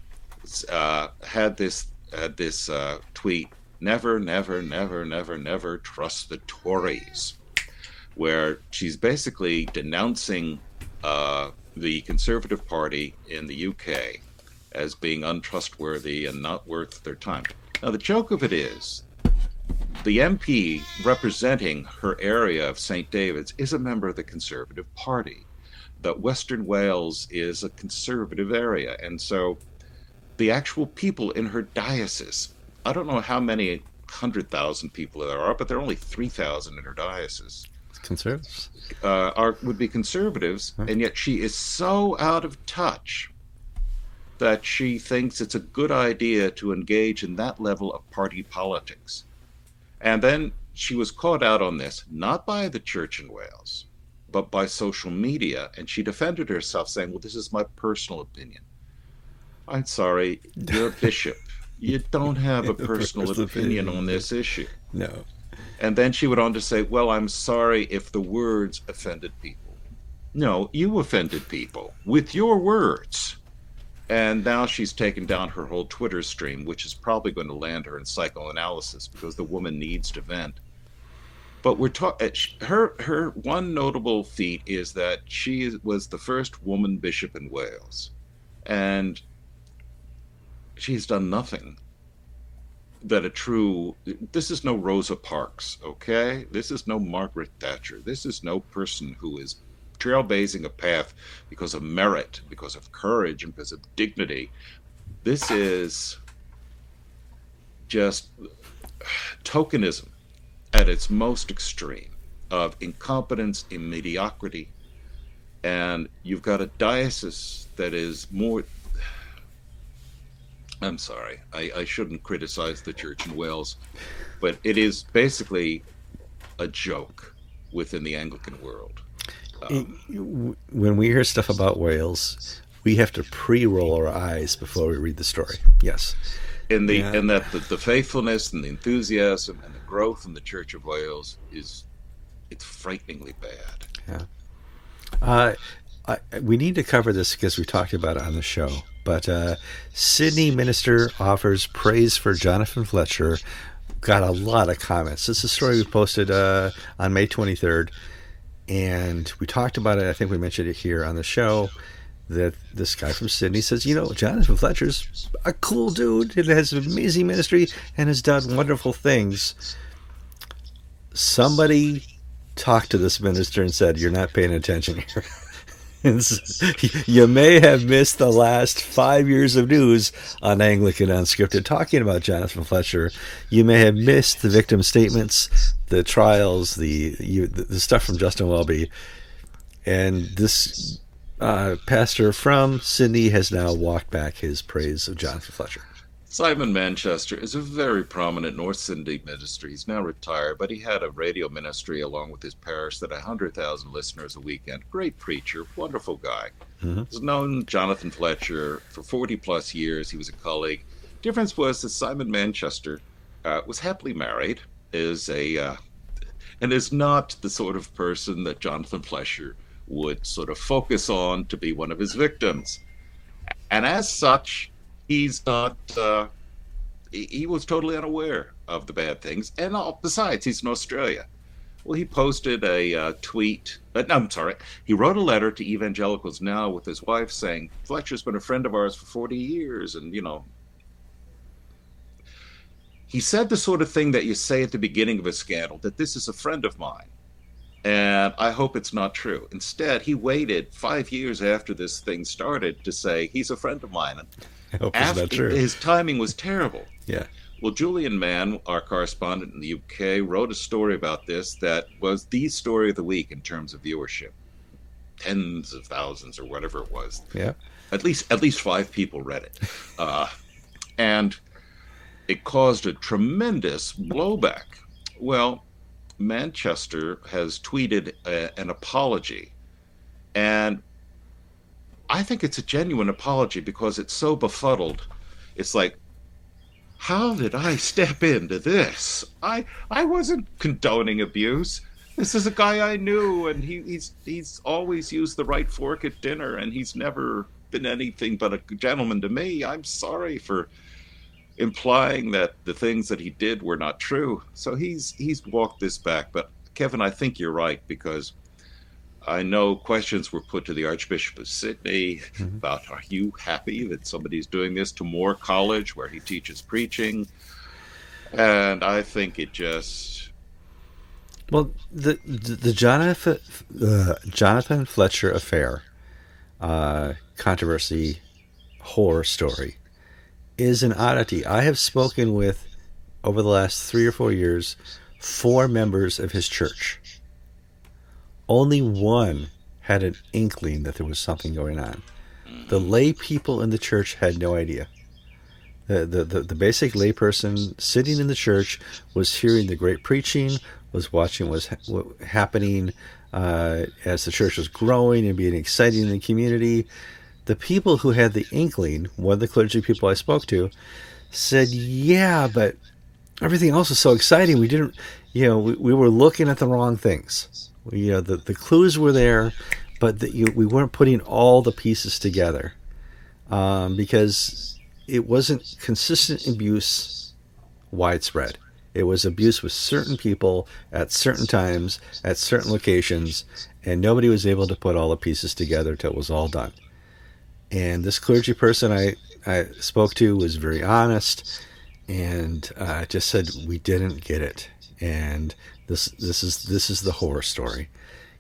uh, 0.70 1.08
had 1.24 1.58
this 1.58 1.88
had 2.16 2.38
this 2.38 2.70
uh, 2.70 3.00
tweet: 3.16 3.50
"Never, 3.80 4.20
never, 4.20 4.62
never, 4.62 5.04
never, 5.04 5.40
never 5.40 5.80
trust 5.80 6.30
the 6.30 6.38
Tories," 6.38 7.40
where 8.14 8.60
she's 8.70 8.96
basically 8.96 9.66
denouncing 9.66 10.60
uh, 11.04 11.50
the 11.76 12.02
Conservative 12.02 12.64
Party 12.68 13.16
in 13.28 13.48
the 13.48 13.68
UK 13.68 14.22
as 14.74 14.94
being 14.94 15.24
untrustworthy 15.24 16.28
and 16.28 16.40
not 16.40 16.68
worth 16.68 17.02
their 17.04 17.16
time. 17.16 17.46
Now, 17.82 17.90
the 17.90 17.98
joke 17.98 18.30
of 18.30 18.44
it 18.44 18.54
is 18.54 19.02
the 20.04 20.20
MP 20.20 20.84
representing 21.04 21.86
her 22.02 22.22
area 22.22 22.70
of 22.70 22.78
St. 22.78 23.10
David's 23.10 23.56
is 23.58 23.74
a 23.74 23.80
member 23.80 24.10
of 24.10 24.16
the 24.16 24.24
Conservative 24.24 24.94
Party. 24.94 25.48
That 26.04 26.20
Western 26.20 26.66
Wales 26.66 27.28
is 27.32 27.64
a 27.64 27.70
conservative 27.70 28.54
area. 28.54 28.96
And 29.02 29.20
so 29.20 29.58
the 30.38 30.52
actual 30.52 30.88
people 30.88 31.32
in 31.32 31.48
her 31.48 31.64
diocese, 31.64 32.54
I 32.86 32.94
don't 32.94 33.08
know 33.08 33.20
how 33.20 33.40
many 33.40 33.82
hundred 34.10 34.50
thousand 34.50 34.94
people 34.94 35.22
there 35.22 35.40
are, 35.40 35.56
but 35.56 35.68
there 35.68 35.78
are 35.78 35.82
only 35.82 35.96
3,000 35.96 36.78
in 36.78 36.84
her 36.84 36.94
diocese. 36.94 37.68
Conservatives? 38.04 38.70
Uh, 39.04 39.32
are, 39.36 39.58
would 39.64 39.78
be 39.78 39.88
conservatives, 39.88 40.74
huh. 40.78 40.86
and 40.88 41.02
yet 41.02 41.18
she 41.18 41.42
is 41.42 41.56
so 41.56 42.18
out 42.20 42.46
of 42.46 42.64
touch 42.66 43.32
that 44.40 44.66
she 44.66 45.00
thinks 45.00 45.40
it's 45.40 45.56
a 45.56 45.60
good 45.60 45.92
idea 45.92 46.52
to 46.52 46.74
engage 46.74 47.24
in 47.24 47.36
that 47.38 47.62
level 47.62 47.94
of 47.94 48.10
party 48.12 48.44
politics. 48.44 49.24
And 50.02 50.22
then 50.22 50.52
she 50.74 50.96
was 50.96 51.12
caught 51.12 51.42
out 51.44 51.62
on 51.62 51.78
this, 51.78 52.04
not 52.12 52.46
by 52.46 52.68
the 52.68 52.80
church 52.80 53.20
in 53.20 53.32
Wales, 53.32 53.86
but 54.34 54.52
by 54.52 54.66
social 54.66 55.12
media. 55.12 55.70
And 55.78 55.90
she 55.90 56.04
defended 56.04 56.50
herself, 56.50 56.90
saying, 56.90 57.12
Well, 57.12 57.20
this 57.20 57.36
is 57.36 57.54
my 57.54 57.64
personal 57.78 58.20
opinion. 58.20 58.64
I'm 59.70 59.86
sorry, 59.86 60.42
you're 60.56 60.90
a 60.90 60.92
bishop. 61.02 61.38
You 61.80 62.00
don't 62.12 62.36
have 62.36 62.68
a 62.68 62.74
personal 62.92 63.40
opinion 63.40 63.88
on 63.88 64.06
this 64.06 64.34
issue. 64.34 64.68
No. 64.92 65.24
And 65.80 65.96
then 65.96 66.12
she 66.12 66.28
went 66.28 66.42
on 66.42 66.54
to 66.54 66.62
say, 66.62 66.82
Well, 66.82 67.12
I'm 67.12 67.30
sorry 67.30 67.86
if 67.86 68.12
the 68.12 68.20
words 68.20 68.82
offended 68.90 69.32
people. 69.42 69.78
No, 70.34 70.70
you 70.74 70.98
offended 71.00 71.48
people 71.48 71.94
with 72.06 72.34
your 72.34 72.58
words. 72.58 73.38
And 74.10 74.44
now 74.44 74.66
she's 74.66 74.92
taken 74.92 75.26
down 75.26 75.50
her 75.50 75.66
whole 75.66 75.86
Twitter 75.86 76.22
stream, 76.22 76.66
which 76.66 76.86
is 76.86 76.94
probably 76.94 77.32
going 77.32 77.48
to 77.48 77.54
land 77.54 77.86
her 77.86 77.98
in 77.98 78.06
psychoanalysis 78.06 79.08
because 79.08 79.36
the 79.36 79.44
woman 79.44 79.80
needs 79.80 80.12
to 80.12 80.22
vent. 80.22 80.60
But 81.64 81.80
we're 81.80 81.90
talking. 81.90 82.28
Uh, 82.28 82.66
her 82.66 82.94
her 83.00 83.30
one 83.30 83.74
notable 83.74 84.24
feat 84.24 84.62
is 84.66 84.94
that 84.94 85.22
she 85.26 85.72
was 85.82 86.08
the 86.08 86.18
first 86.18 86.64
woman 86.64 86.98
bishop 86.98 87.36
in 87.36 87.50
Wales, 87.50 88.12
and 88.66 89.20
she's 90.76 91.08
done 91.08 91.30
nothing 91.30 91.78
that 93.04 93.26
a 93.26 93.30
true 93.30 93.96
this 94.32 94.52
is 94.52 94.64
no 94.64 94.76
Rosa 94.76 95.16
Parks, 95.16 95.78
okay? 95.84 96.46
This 96.52 96.70
is 96.70 96.86
no 96.86 97.00
Margaret 97.00 97.50
Thatcher. 97.60 98.02
This 98.02 98.26
is 98.26 98.44
no 98.44 98.60
person 98.60 99.16
who 99.20 99.38
is 99.38 99.56
trailblazing 100.00 100.66
a 100.66 100.70
path 100.70 101.14
because 101.50 101.74
of 101.74 101.82
merit, 101.82 102.42
because 102.50 102.76
of 102.76 102.92
courage, 102.92 103.44
and 103.44 103.56
because 103.56 103.72
of 103.72 103.80
dignity. 103.96 104.52
This 105.24 105.50
is 105.50 106.18
just 107.88 108.30
tokenism 109.46 110.08
at 110.74 110.90
its 110.90 111.10
most 111.10 111.52
extreme 111.52 112.10
of 112.52 112.76
incompetence 112.82 113.66
and 113.72 113.90
mediocrity. 113.90 114.70
And 115.64 116.10
you've 116.24 116.42
got 116.42 116.62
a 116.62 116.68
diocese 116.78 117.68
that 117.78 117.94
is 117.94 118.28
more. 118.32 118.64
I'm 120.82 120.98
sorry, 120.98 121.40
I, 121.54 121.72
I 121.78 121.86
shouldn't 121.86 122.24
criticize 122.24 122.82
the 122.82 122.92
church 122.92 123.26
in 123.26 123.36
Wales, 123.36 123.78
but 124.42 124.58
it 124.66 124.78
is 124.78 125.04
basically 125.04 125.82
a 126.60 126.68
joke 126.68 127.34
within 127.72 128.04
the 128.04 128.16
Anglican 128.16 128.62
world. 128.62 129.02
Um, 129.70 130.58
when 130.74 130.98
we 130.98 131.08
hear 131.08 131.24
stuff 131.24 131.50
about 131.50 131.80
Wales, 131.80 132.62
we 132.84 132.98
have 132.98 133.14
to 133.14 133.24
pre-roll 133.24 133.96
our 133.96 134.10
eyes 134.10 134.58
before 134.58 134.90
we 134.90 134.98
read 134.98 135.16
the 135.16 135.24
story. 135.24 135.56
Yes, 135.82 136.16
in 136.70 136.86
the 136.86 136.98
yeah. 136.98 137.14
in 137.14 137.28
that 137.28 137.50
the, 137.52 137.60
the 137.60 137.78
faithfulness 137.78 138.52
and 138.52 138.64
the 138.64 138.68
enthusiasm 138.68 139.62
and 139.64 139.74
the 139.74 139.80
growth 139.94 140.26
in 140.26 140.34
the 140.34 140.42
Church 140.42 140.74
of 140.74 140.86
Wales 140.86 141.38
is 141.52 141.84
it's 142.50 142.64
frighteningly 142.66 143.34
bad. 143.40 143.86
Yeah. 144.08 144.22
Uh, 145.22 145.54
I, 146.08 146.18
we 146.42 146.58
need 146.58 146.74
to 146.76 146.84
cover 146.84 147.14
this 147.14 147.36
because 147.36 147.60
we 147.60 147.64
talked 147.64 147.94
about 147.94 148.18
it 148.18 148.24
on 148.24 148.34
the 148.34 148.42
show. 148.42 148.70
But 149.06 149.30
uh, 149.30 149.58
Sydney 149.94 150.50
minister 150.50 151.12
offers 151.20 151.68
praise 151.68 152.18
for 152.18 152.34
Jonathan 152.34 152.86
Fletcher. 152.86 153.38
Got 154.02 154.24
a 154.24 154.32
lot 154.32 154.68
of 154.68 154.80
comments. 154.80 155.28
This 155.28 155.38
is 155.38 155.44
a 155.44 155.50
story 155.50 155.78
we 155.78 155.84
posted 155.84 156.32
uh, 156.32 156.72
on 156.98 157.14
May 157.14 157.28
23rd, 157.28 157.92
and 158.68 159.32
we 159.40 159.46
talked 159.46 159.78
about 159.78 160.00
it. 160.00 160.06
I 160.06 160.14
think 160.14 160.32
we 160.32 160.40
mentioned 160.40 160.70
it 160.70 160.78
here 160.78 161.06
on 161.06 161.18
the 161.18 161.24
show 161.24 161.70
that 162.34 162.56
this 162.74 162.96
guy 162.96 163.12
from 163.12 163.30
Sydney 163.30 163.62
says, 163.62 163.86
you 163.86 163.96
know, 163.96 164.12
Jonathan 164.14 164.58
Fletcher's 164.58 165.30
a 165.46 165.54
cool 165.54 165.90
dude 165.90 166.38
and 166.38 166.48
has 166.48 166.74
an 166.74 166.86
amazing 166.86 167.28
ministry 167.28 167.68
and 167.98 168.08
has 168.08 168.22
done 168.22 168.56
wonderful 168.56 168.94
things. 168.94 169.56
Somebody 171.14 172.04
talked 172.56 172.92
to 172.92 172.98
this 172.98 173.20
minister 173.20 173.62
and 173.62 173.74
said, 173.74 173.98
You're 173.98 174.12
not 174.12 174.34
paying 174.34 174.54
attention 174.54 175.04
here. 175.14 175.24
you 177.06 177.28
may 177.28 177.62
have 177.62 177.86
missed 177.86 178.18
the 178.18 178.32
last 178.32 178.82
five 178.82 179.30
years 179.30 179.56
of 179.56 179.70
news 179.70 180.12
on 180.42 180.60
Anglican 180.60 181.08
Unscripted 181.08 181.64
talking 181.64 182.02
about 182.02 182.22
Jonathan 182.22 182.66
Fletcher. 182.66 183.10
You 183.50 183.64
may 183.64 183.80
have 183.80 183.96
missed 183.96 184.42
the 184.42 184.50
victim 184.50 184.84
statements, 184.84 185.74
the 185.88 186.04
trials, 186.04 186.76
the 186.76 187.16
you, 187.20 187.48
the 187.48 187.80
stuff 187.80 188.04
from 188.04 188.18
Justin 188.18 188.50
Welby, 188.50 188.92
and 189.86 190.26
this 190.36 191.00
uh, 191.40 191.76
pastor 191.86 192.34
from 192.34 192.80
Sydney 192.80 193.30
has 193.30 193.52
now 193.52 193.74
walked 193.74 194.10
back 194.10 194.38
his 194.38 194.62
praise 194.62 195.08
of 195.08 195.18
Jonathan 195.18 195.52
Fletcher. 195.52 195.82
Simon 196.34 196.74
Manchester 196.74 197.36
is 197.38 197.54
a 197.54 197.62
very 197.62 198.04
prominent 198.04 198.58
North 198.58 198.78
Sydney 198.78 199.22
minister. 199.24 199.68
He's 199.68 199.88
now 199.88 200.02
retired, 200.02 200.58
but 200.58 200.72
he 200.72 200.80
had 200.80 201.04
a 201.04 201.12
radio 201.12 201.48
ministry 201.48 202.02
along 202.02 202.32
with 202.32 202.42
his 202.42 202.56
parish 202.56 202.98
that 203.00 203.12
had 203.12 203.20
100,000 203.20 203.92
listeners 203.92 204.36
a 204.36 204.40
weekend. 204.40 204.82
Great 204.90 205.16
preacher, 205.20 205.66
wonderful 205.76 206.18
guy. 206.18 206.50
Mm-hmm. 206.82 207.04
He's 207.12 207.22
known 207.22 207.68
Jonathan 207.68 208.10
Fletcher 208.10 208.82
for 208.90 209.04
40 209.04 209.36
plus 209.38 209.76
years. 209.76 210.10
He 210.10 210.18
was 210.18 210.30
a 210.30 210.34
colleague. 210.34 210.84
Difference 211.22 211.56
was 211.56 211.84
that 211.84 211.90
Simon 211.90 212.32
Manchester 212.32 213.00
uh, 213.46 213.62
was 213.68 213.78
happily 213.78 214.14
married, 214.14 214.60
is 214.92 215.30
a 215.30 215.58
uh, 215.58 215.76
and 216.62 216.74
is 216.74 216.92
not 216.92 217.36
the 217.42 217.50
sort 217.50 217.76
of 217.76 217.94
person 217.94 218.44
that 218.46 218.60
Jonathan 218.60 219.04
Fletcher 219.04 219.56
would 219.96 220.26
sort 220.26 220.50
of 220.50 220.58
focus 220.58 221.10
on 221.10 221.46
to 221.46 221.58
be 221.58 221.74
one 221.74 221.92
of 221.92 222.00
his 222.00 222.14
victims. 222.14 222.80
And 223.72 223.86
as 223.86 224.12
such, 224.12 224.72
he's 225.08 225.46
not, 225.46 225.78
uh, 225.98 226.28
he, 227.12 227.46
was 227.46 227.66
totally 227.66 227.98
unaware 227.98 228.54
of 228.68 228.88
the 228.88 228.94
bad 228.94 229.22
things. 229.22 229.52
And 229.58 229.76
besides, 230.02 230.46
he's 230.46 230.62
in 230.64 230.70
Australia. 230.70 231.26
Well, 231.84 231.98
he 231.98 232.06
posted 232.06 232.64
a 232.64 232.96
uh, 232.96 233.14
tweet. 233.22 233.78
Uh, 233.94 234.04
no, 234.08 234.16
I'm 234.16 234.30
sorry. 234.30 234.56
He 234.86 234.94
wrote 234.94 235.18
a 235.18 235.22
letter 235.22 235.52
to 235.52 235.68
evangelicals 235.68 236.40
now 236.40 236.70
with 236.70 236.86
his 236.86 237.04
wife 237.04 237.30
saying, 237.32 237.72
Fletcher's 237.84 238.24
been 238.24 238.36
a 238.36 238.40
friend 238.40 238.66
of 238.66 238.74
ours 238.74 238.96
for 238.96 239.06
40 239.06 239.36
years. 239.36 239.96
And, 239.96 240.16
you 240.16 240.22
know, 240.22 240.46
he 243.08 243.20
said 243.20 243.50
the 243.50 243.58
sort 243.58 243.82
of 243.82 243.92
thing 243.92 244.12
that 244.12 244.26
you 244.26 244.34
say 244.34 244.64
at 244.64 244.72
the 244.72 244.80
beginning 244.80 245.20
of 245.20 245.26
a 245.26 245.34
scandal 245.34 245.78
that 245.80 245.98
this 245.98 246.16
is 246.16 246.30
a 246.30 246.34
friend 246.34 246.64
of 246.66 246.80
mine. 246.80 247.10
And 247.84 248.34
I 248.38 248.52
hope 248.52 248.78
it's 248.78 248.94
not 248.94 249.14
true. 249.14 249.48
Instead, 249.52 250.02
he 250.02 250.16
waited 250.16 250.74
five 250.74 251.12
years 251.12 251.42
after 251.42 251.74
this 251.74 252.00
thing 252.00 252.24
started 252.24 252.84
to 252.86 252.92
say 252.92 253.28
he's 253.28 253.52
a 253.52 253.58
friend 253.58 253.84
of 253.84 253.92
mine. 253.92 254.22
I 254.74 254.78
hope 254.78 254.96
after, 254.96 255.24
it's 255.24 255.32
not 255.32 255.38
true. 255.38 255.50
His 255.50 255.76
timing 255.76 256.18
was 256.18 256.34
terrible. 256.34 256.86
Yeah. 257.06 257.26
Well, 257.62 257.74
Julian 257.74 258.18
Mann, 258.20 258.60
our 258.66 258.82
correspondent 258.82 259.54
in 259.54 259.60
the 259.60 259.74
UK, 259.76 260.28
wrote 260.28 260.52
a 260.52 260.56
story 260.56 260.96
about 260.96 261.26
this 261.26 261.56
that 261.56 261.88
was 262.00 262.26
the 262.26 262.50
story 262.50 262.90
of 262.90 262.96
the 262.96 263.04
week 263.04 263.32
in 263.32 263.42
terms 263.42 263.74
of 263.74 263.82
viewership. 263.82 264.32
Tens 265.18 265.74
of 265.74 265.86
thousands 265.86 266.40
or 266.40 266.46
whatever 266.46 266.84
it 266.84 266.92
was. 266.92 267.22
Yeah. 267.34 267.54
At 267.92 268.04
least 268.04 268.32
at 268.32 268.42
least 268.42 268.62
five 268.62 268.92
people 268.92 269.22
read 269.22 269.44
it. 269.44 269.60
Uh, 269.98 270.28
and 270.98 271.38
it 272.28 272.44
caused 272.44 272.86
a 272.86 272.94
tremendous 272.94 273.94
blowback. 273.94 274.64
Well, 275.20 275.64
Manchester 276.18 277.20
has 277.30 277.60
tweeted 277.60 278.14
a, 278.26 278.58
an 278.60 278.70
apology. 278.70 279.52
And 280.36 280.82
I 282.10 282.24
think 282.24 282.44
it's 282.44 282.58
a 282.58 282.64
genuine 282.64 283.10
apology 283.10 283.60
because 283.60 284.00
it's 284.00 284.14
so 284.14 284.36
befuddled. 284.36 285.08
It's 285.56 285.76
like, 285.76 285.98
how 286.98 287.34
did 287.34 287.54
I 287.54 287.76
step 287.76 288.24
into 288.24 288.60
this? 288.60 289.26
I 289.42 289.66
I 289.92 290.06
wasn't 290.06 290.48
condoning 290.60 291.22
abuse. 291.22 291.82
This 292.16 292.36
is 292.36 292.48
a 292.48 292.52
guy 292.52 292.94
I 292.94 292.98
knew, 292.98 293.48
and 293.48 293.64
he, 293.64 293.82
he's 293.82 294.14
he's 294.24 294.62
always 294.64 295.12
used 295.12 295.36
the 295.36 295.44
right 295.44 295.70
fork 295.70 296.06
at 296.06 296.22
dinner, 296.22 296.56
and 296.56 296.72
he's 296.72 296.96
never 296.96 297.48
been 297.72 297.86
anything 297.86 298.38
but 298.38 298.54
a 298.54 298.76
gentleman 298.76 299.20
to 299.22 299.30
me. 299.30 299.66
I'm 299.66 299.84
sorry 299.84 300.38
for 300.38 300.70
implying 301.58 302.32
that 302.32 302.56
the 302.66 302.74
things 302.74 303.08
that 303.08 303.20
he 303.20 303.30
did 303.30 303.62
were 303.62 303.78
not 303.78 304.00
true. 304.00 304.42
So 304.54 304.76
he's 304.76 305.12
he's 305.12 305.46
walked 305.48 305.80
this 305.80 305.98
back. 305.98 306.32
But 306.32 306.50
Kevin, 306.74 307.02
I 307.02 307.10
think 307.10 307.40
you're 307.40 307.52
right 307.52 307.82
because 307.88 308.34
I 309.26 309.44
know 309.44 309.76
questions 309.76 310.34
were 310.34 310.42
put 310.42 310.66
to 310.66 310.74
the 310.74 310.86
Archbishop 310.86 311.40
of 311.40 311.48
Sydney 311.48 312.18
mm-hmm. 312.18 312.58
about 312.58 312.90
are 312.90 313.02
you 313.10 313.34
happy 313.40 313.88
that 313.88 314.06
somebody's 314.06 314.48
doing 314.48 314.74
this 314.74 314.92
to 314.94 315.04
Moore 315.04 315.36
College 315.36 315.96
where 315.96 316.08
he 316.08 316.20
teaches 316.20 316.62
preaching? 316.62 317.28
And 318.34 318.84
I 318.84 319.02
think 319.02 319.38
it 319.40 319.54
just 319.54 320.32
well 321.52 321.72
the 321.92 322.20
the, 322.26 322.56
the 322.56 322.74
Jonathan 322.74 323.40
uh, 323.82 324.16
Jonathan 324.28 324.86
Fletcher 324.86 325.32
affair 325.32 325.84
uh, 326.60 327.14
controversy 327.38 328.20
horror 328.80 329.24
story 329.24 329.78
is 330.58 330.84
an 330.84 330.94
oddity. 330.94 331.46
I 331.46 331.62
have 331.62 331.80
spoken 331.80 332.34
with, 332.34 332.68
over 333.24 333.42
the 333.42 333.50
last 333.50 333.90
three 333.90 334.06
or 334.06 334.12
four 334.12 334.32
years, 334.32 334.76
four 335.20 335.68
members 335.68 336.20
of 336.20 336.32
his 336.32 336.48
church. 336.48 337.00
Only 338.48 338.82
one 338.82 339.48
had 339.82 340.04
an 340.04 340.16
inkling 340.32 340.84
that 340.84 340.96
there 340.96 341.08
was 341.08 341.20
something 341.20 341.54
going 341.54 341.80
on. 341.80 342.04
The 342.70 342.80
lay 342.80 343.14
people 343.14 343.62
in 343.62 343.70
the 343.70 343.78
church 343.78 344.16
had 344.16 344.38
no 344.38 344.56
idea. 344.56 344.88
The, 345.88 346.06
the, 346.06 346.24
the, 346.24 346.42
the 346.42 346.56
basic 346.56 346.94
layperson 346.94 347.80
sitting 347.80 348.20
in 348.20 348.28
the 348.28 348.36
church 348.36 348.80
was 349.14 349.36
hearing 349.36 349.68
the 349.68 349.76
great 349.76 350.04
preaching, 350.04 350.52
was 350.92 351.12
watching 351.12 351.50
what 351.50 351.54
was 351.54 352.18
happening 352.26 352.94
uh, 353.34 353.88
as 354.06 354.26
the 354.26 354.32
church 354.32 354.58
was 354.58 354.68
growing 354.68 355.28
and 355.28 355.36
being 355.36 355.56
exciting 355.56 356.04
in 356.04 356.10
the 356.10 356.20
community 356.20 356.88
the 357.46 357.56
people 357.56 357.98
who 357.98 358.12
had 358.12 358.34
the 358.34 358.46
inkling, 358.52 359.08
one 359.16 359.34
of 359.34 359.40
the 359.40 359.48
clergy 359.48 359.82
people 359.82 360.10
I 360.10 360.14
spoke 360.14 360.46
to, 360.48 360.70
said, 361.32 361.70
"Yeah, 361.70 362.48
but 362.48 362.76
everything 363.42 363.70
else 363.70 363.90
was 363.90 364.00
so 364.00 364.12
exciting. 364.12 364.60
We 364.60 364.68
didn't, 364.68 364.96
you 365.34 365.48
know, 365.48 365.60
we, 365.60 365.74
we 365.76 365.94
were 365.94 366.10
looking 366.10 366.50
at 366.50 366.58
the 366.58 366.68
wrong 366.68 366.98
things. 366.98 367.70
We, 367.86 368.00
you 368.00 368.12
know, 368.12 368.22
the 368.22 368.38
the 368.38 368.54
clues 368.54 368.98
were 368.98 369.12
there, 369.12 369.54
but 370.00 370.20
the, 370.20 370.32
you, 370.32 370.48
we 370.56 370.66
weren't 370.66 370.92
putting 370.92 371.22
all 371.22 371.62
the 371.62 371.72
pieces 371.72 372.20
together 372.20 372.74
um, 373.50 373.96
because 373.96 374.80
it 375.08 375.28
wasn't 375.28 375.76
consistent 375.82 376.48
abuse 376.48 377.34
widespread. 377.92 378.58
It 378.94 379.04
was 379.04 379.26
abuse 379.26 379.64
with 379.64 379.72
certain 379.72 380.18
people 380.18 380.68
at 380.92 381.12
certain 381.12 381.48
times, 381.48 382.00
at 382.24 382.38
certain 382.38 382.72
locations, 382.72 383.44
and 383.84 384.00
nobody 384.02 384.30
was 384.30 384.46
able 384.46 384.68
to 384.68 384.76
put 384.76 384.96
all 384.96 385.10
the 385.10 385.18
pieces 385.18 385.56
together 385.56 385.96
till 385.96 386.12
it 386.12 386.18
was 386.18 386.30
all 386.30 386.48
done. 386.48 386.74
And 387.74 388.04
this 388.04 388.20
clergy 388.20 388.54
person 388.54 388.92
I, 388.92 389.16
I 389.48 389.66
spoke 389.80 390.14
to 390.16 390.38
was 390.38 390.58
very 390.58 390.84
honest 390.84 391.66
and 392.08 392.70
uh, 392.78 393.06
just 393.06 393.30
said 393.30 393.50
we 393.68 393.80
didn't 393.80 394.24
get 394.24 394.42
it, 394.42 394.70
and 395.00 395.56
this 395.88 396.06
this 396.20 396.44
is 396.44 396.64
this 396.64 396.90
is 396.90 397.02
the 397.02 397.14
horror 397.14 397.42
story. 397.42 397.90